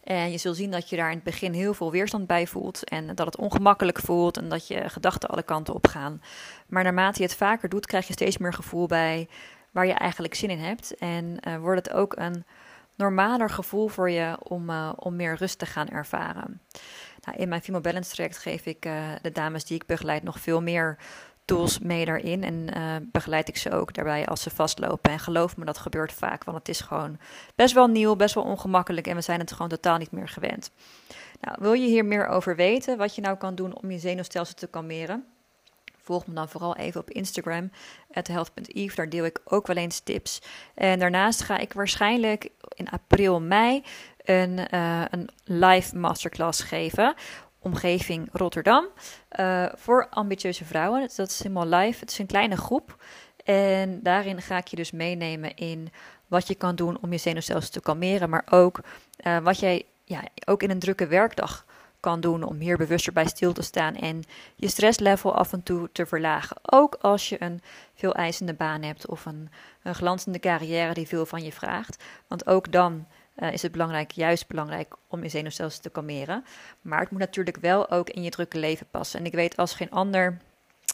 En 0.03 0.31
je 0.31 0.37
zult 0.37 0.55
zien 0.55 0.71
dat 0.71 0.89
je 0.89 0.95
daar 0.95 1.09
in 1.09 1.15
het 1.15 1.23
begin 1.23 1.53
heel 1.53 1.73
veel 1.73 1.91
weerstand 1.91 2.27
bij 2.27 2.47
voelt. 2.47 2.83
En 2.83 3.15
dat 3.15 3.25
het 3.25 3.37
ongemakkelijk 3.37 3.99
voelt 3.99 4.37
en 4.37 4.49
dat 4.49 4.67
je 4.67 4.89
gedachten 4.89 5.29
alle 5.29 5.43
kanten 5.43 5.73
op 5.73 5.87
gaan. 5.87 6.21
Maar 6.67 6.83
naarmate 6.83 7.21
je 7.21 7.27
het 7.27 7.37
vaker 7.37 7.69
doet, 7.69 7.85
krijg 7.85 8.07
je 8.07 8.13
steeds 8.13 8.37
meer 8.37 8.53
gevoel 8.53 8.87
bij 8.87 9.27
waar 9.71 9.85
je 9.85 9.93
eigenlijk 9.93 10.33
zin 10.33 10.49
in 10.49 10.59
hebt. 10.59 10.95
En 10.97 11.37
uh, 11.47 11.57
wordt 11.57 11.87
het 11.87 11.95
ook 11.95 12.15
een 12.17 12.45
normaler 12.99 13.49
gevoel 13.49 13.87
voor 13.87 14.09
je 14.09 14.37
om, 14.43 14.69
uh, 14.69 14.91
om 14.95 15.15
meer 15.15 15.35
rust 15.35 15.59
te 15.59 15.65
gaan 15.65 15.87
ervaren. 15.87 16.61
Nou, 17.21 17.37
in 17.37 17.49
mijn 17.49 17.61
Female 17.61 17.83
Balance 17.83 18.11
traject 18.11 18.37
geef 18.37 18.65
ik 18.65 18.85
uh, 18.85 19.07
de 19.21 19.31
dames 19.31 19.65
die 19.65 19.75
ik 19.75 19.85
begeleid 19.85 20.23
nog 20.23 20.39
veel 20.39 20.61
meer 20.61 20.97
tools 21.45 21.79
mee 21.79 22.05
daarin. 22.05 22.43
En 22.43 22.77
uh, 22.77 22.95
begeleid 23.11 23.47
ik 23.47 23.57
ze 23.57 23.71
ook 23.71 23.93
daarbij 23.93 24.25
als 24.25 24.41
ze 24.41 24.49
vastlopen. 24.49 25.11
En 25.11 25.19
geloof 25.19 25.57
me, 25.57 25.65
dat 25.65 25.77
gebeurt 25.77 26.13
vaak. 26.13 26.43
Want 26.43 26.57
het 26.57 26.69
is 26.69 26.81
gewoon 26.81 27.17
best 27.55 27.73
wel 27.73 27.87
nieuw, 27.87 28.15
best 28.15 28.35
wel 28.35 28.43
ongemakkelijk. 28.43 29.07
En 29.07 29.15
we 29.15 29.21
zijn 29.21 29.39
het 29.39 29.51
gewoon 29.51 29.69
totaal 29.69 29.97
niet 29.97 30.11
meer 30.11 30.27
gewend. 30.27 30.71
Nou, 31.41 31.57
wil 31.59 31.73
je 31.73 31.87
hier 31.87 32.05
meer 32.05 32.27
over 32.27 32.55
weten? 32.55 32.97
Wat 32.97 33.15
je 33.15 33.21
nou 33.21 33.37
kan 33.37 33.55
doen 33.55 33.75
om 33.81 33.91
je 33.91 33.99
zenuwstelsel 33.99 34.55
te 34.55 34.67
kalmeren? 34.67 35.25
Volg 36.09 36.27
me 36.27 36.33
dan 36.33 36.49
vooral 36.49 36.75
even 36.75 37.01
op 37.01 37.09
Instagram, 37.09 37.71
health.eve. 38.11 38.95
Daar 38.95 39.09
deel 39.09 39.25
ik 39.25 39.41
ook 39.45 39.67
wel 39.67 39.75
eens 39.75 39.99
tips. 39.99 40.41
En 40.75 40.99
daarnaast 40.99 41.41
ga 41.41 41.57
ik 41.57 41.73
waarschijnlijk 41.73 42.49
in 42.73 42.89
april, 42.89 43.41
mei 43.41 43.83
een, 44.23 44.59
uh, 44.73 45.03
een 45.09 45.29
live 45.43 45.97
masterclass 45.97 46.61
geven. 46.61 47.13
Omgeving 47.59 48.29
Rotterdam. 48.31 48.87
Uh, 49.39 49.65
voor 49.75 50.07
ambitieuze 50.09 50.65
vrouwen. 50.65 51.09
Dat 51.15 51.29
is 51.29 51.43
helemaal 51.43 51.67
live. 51.67 51.99
Het 51.99 52.11
is 52.11 52.19
een 52.19 52.25
kleine 52.25 52.57
groep. 52.57 53.03
En 53.43 54.03
daarin 54.03 54.41
ga 54.41 54.57
ik 54.57 54.67
je 54.67 54.75
dus 54.75 54.91
meenemen 54.91 55.55
in 55.55 55.91
wat 56.27 56.47
je 56.47 56.55
kan 56.55 56.75
doen 56.75 56.97
om 57.01 57.11
je 57.11 57.17
zenuwstelsel 57.17 57.71
te 57.71 57.81
kalmeren. 57.81 58.29
Maar 58.29 58.45
ook 58.49 58.79
uh, 59.23 59.37
wat 59.37 59.59
jij 59.59 59.85
ja, 60.03 60.23
ook 60.45 60.63
in 60.63 60.69
een 60.69 60.79
drukke 60.79 61.07
werkdag 61.07 61.65
kan 61.99 62.19
doen 62.19 62.43
om 62.43 62.59
hier 62.59 62.77
bewuster 62.77 63.13
bij 63.13 63.27
stil 63.27 63.53
te 63.53 63.61
staan 63.61 63.95
en 63.95 64.23
je 64.55 64.67
stresslevel 64.67 65.35
af 65.35 65.53
en 65.53 65.63
toe 65.63 65.89
te 65.91 66.05
verlagen. 66.05 66.57
Ook 66.61 66.95
als 67.01 67.29
je 67.29 67.43
een 67.43 67.61
veel 67.93 68.13
eisende 68.13 68.53
baan 68.53 68.81
hebt 68.81 69.07
of 69.07 69.25
een, 69.25 69.49
een 69.83 69.95
glanzende 69.95 70.39
carrière 70.39 70.93
die 70.93 71.07
veel 71.07 71.25
van 71.25 71.43
je 71.43 71.51
vraagt. 71.51 72.03
Want 72.27 72.47
ook 72.47 72.71
dan 72.71 73.07
uh, 73.35 73.53
is 73.53 73.61
het 73.61 73.71
belangrijk, 73.71 74.11
juist 74.11 74.47
belangrijk, 74.47 74.95
om 75.07 75.23
je 75.23 75.29
zenuwstelsel 75.29 75.81
te 75.81 75.89
kalmeren. 75.89 76.43
Maar 76.81 76.99
het 76.99 77.11
moet 77.11 77.19
natuurlijk 77.19 77.57
wel 77.57 77.89
ook 77.89 78.09
in 78.09 78.23
je 78.23 78.29
drukke 78.29 78.57
leven 78.57 78.87
passen. 78.91 79.19
En 79.19 79.25
ik 79.25 79.33
weet 79.33 79.57
als 79.57 79.73
geen 79.73 79.91
ander 79.91 80.37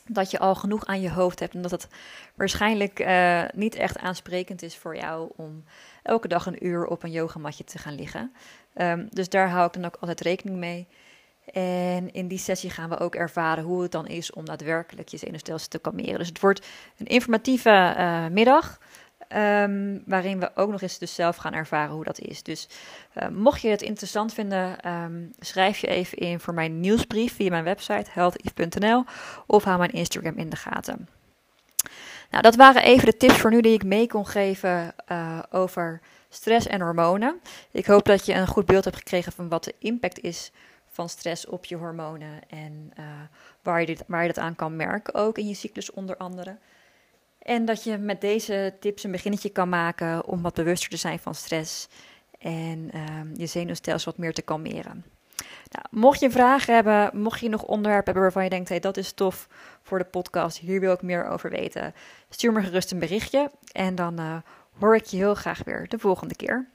dat 0.07 0.31
je 0.31 0.39
al 0.39 0.55
genoeg 0.55 0.85
aan 0.85 1.01
je 1.01 1.11
hoofd 1.11 1.39
hebt 1.39 1.53
en 1.53 1.61
dat 1.61 1.71
het 1.71 1.87
waarschijnlijk 2.35 2.99
uh, 2.99 3.43
niet 3.53 3.75
echt 3.75 3.97
aansprekend 3.97 4.61
is 4.61 4.77
voor 4.77 4.95
jou 4.95 5.31
om 5.35 5.63
elke 6.03 6.27
dag 6.27 6.45
een 6.45 6.65
uur 6.65 6.85
op 6.85 7.03
een 7.03 7.11
yogamatje 7.11 7.63
te 7.63 7.77
gaan 7.77 7.95
liggen. 7.95 8.33
Um, 8.75 9.07
dus 9.09 9.29
daar 9.29 9.49
hou 9.49 9.67
ik 9.67 9.73
dan 9.73 9.85
ook 9.85 9.97
altijd 9.99 10.21
rekening 10.21 10.57
mee. 10.57 10.87
En 11.53 12.13
in 12.13 12.27
die 12.27 12.37
sessie 12.37 12.69
gaan 12.69 12.89
we 12.89 12.99
ook 12.99 13.15
ervaren 13.15 13.63
hoe 13.63 13.81
het 13.81 13.91
dan 13.91 14.07
is 14.07 14.31
om 14.31 14.45
daadwerkelijk 14.45 15.07
je 15.07 15.17
zenuwstelsel 15.17 15.69
te 15.69 15.79
kalmeren. 15.79 16.17
Dus 16.17 16.27
het 16.27 16.39
wordt 16.39 16.65
een 16.97 17.05
informatieve 17.05 17.95
uh, 17.97 18.27
middag. 18.27 18.79
Um, 19.35 20.03
waarin 20.05 20.39
we 20.39 20.51
ook 20.55 20.71
nog 20.71 20.81
eens 20.81 20.97
dus 20.97 21.15
zelf 21.15 21.35
gaan 21.35 21.53
ervaren 21.53 21.93
hoe 21.93 22.03
dat 22.03 22.19
is. 22.19 22.43
Dus 22.43 22.67
uh, 23.13 23.27
mocht 23.27 23.61
je 23.61 23.67
het 23.67 23.81
interessant 23.81 24.33
vinden, 24.33 24.91
um, 24.91 25.31
schrijf 25.39 25.77
je 25.77 25.87
even 25.87 26.17
in 26.17 26.39
voor 26.39 26.53
mijn 26.53 26.79
nieuwsbrief 26.79 27.35
via 27.35 27.49
mijn 27.49 27.63
website 27.63 28.09
healthief.nl 28.11 29.03
of 29.45 29.63
hou 29.63 29.77
mijn 29.77 29.91
Instagram 29.91 30.37
in 30.37 30.49
de 30.49 30.55
gaten. 30.55 31.07
Nou, 32.29 32.43
dat 32.43 32.55
waren 32.55 32.83
even 32.83 33.05
de 33.05 33.17
tips 33.17 33.37
voor 33.37 33.51
nu 33.51 33.61
die 33.61 33.73
ik 33.73 33.83
mee 33.83 34.07
kon 34.07 34.27
geven 34.27 34.93
uh, 35.11 35.39
over 35.51 36.01
stress 36.35 36.67
en 36.67 36.81
hormonen. 36.81 37.41
Ik 37.71 37.85
hoop 37.85 38.05
dat 38.05 38.25
je 38.25 38.33
een 38.33 38.47
goed 38.47 38.65
beeld 38.65 38.83
hebt 38.83 38.97
gekregen 38.97 39.31
van 39.31 39.49
wat 39.49 39.63
de 39.63 39.75
impact 39.79 40.19
is 40.19 40.51
van 40.87 41.09
stress 41.09 41.45
op 41.45 41.65
je 41.65 41.75
hormonen 41.75 42.49
en 42.49 42.91
uh, 42.99 43.05
waar, 43.61 43.79
je 43.79 43.85
dit, 43.85 44.03
waar 44.07 44.21
je 44.21 44.27
dat 44.27 44.43
aan 44.43 44.55
kan 44.55 44.75
merken, 44.75 45.13
ook 45.13 45.37
in 45.37 45.47
je 45.47 45.53
cyclus 45.53 45.91
onder 45.91 46.17
andere. 46.17 46.57
En 47.39 47.65
dat 47.65 47.83
je 47.83 47.97
met 47.97 48.21
deze 48.21 48.73
tips 48.79 49.03
een 49.03 49.11
beginnetje 49.11 49.49
kan 49.49 49.69
maken 49.69 50.25
om 50.25 50.41
wat 50.41 50.53
bewuster 50.53 50.89
te 50.89 50.97
zijn 50.97 51.19
van 51.19 51.35
stress 51.35 51.87
en 52.39 52.89
uh, 52.95 53.01
je 53.33 53.45
zenuwstelsel 53.45 54.11
wat 54.11 54.19
meer 54.19 54.33
te 54.33 54.41
kalmeren. 54.41 55.05
Nou, 55.71 55.85
mocht 55.89 56.19
je 56.19 56.31
vragen 56.31 56.73
hebben, 56.73 57.21
mocht 57.21 57.39
je 57.39 57.49
nog 57.49 57.63
onderwerpen 57.63 58.05
hebben 58.05 58.23
waarvan 58.23 58.43
je 58.43 58.49
denkt, 58.49 58.69
hey, 58.69 58.79
dat 58.79 58.97
is 58.97 59.11
tof 59.11 59.47
voor 59.81 59.97
de 59.97 60.05
podcast, 60.05 60.57
hier 60.57 60.79
wil 60.79 60.93
ik 60.93 61.01
meer 61.01 61.27
over 61.27 61.49
weten, 61.49 61.93
stuur 62.29 62.51
me 62.51 62.61
gerust 62.61 62.91
een 62.91 62.99
berichtje 62.99 63.51
en 63.71 63.95
dan 63.95 64.19
uh, 64.19 64.37
hoor 64.79 64.95
ik 64.95 65.05
je 65.05 65.17
heel 65.17 65.35
graag 65.35 65.63
weer 65.63 65.87
de 65.87 65.99
volgende 65.99 66.35
keer. 66.35 66.69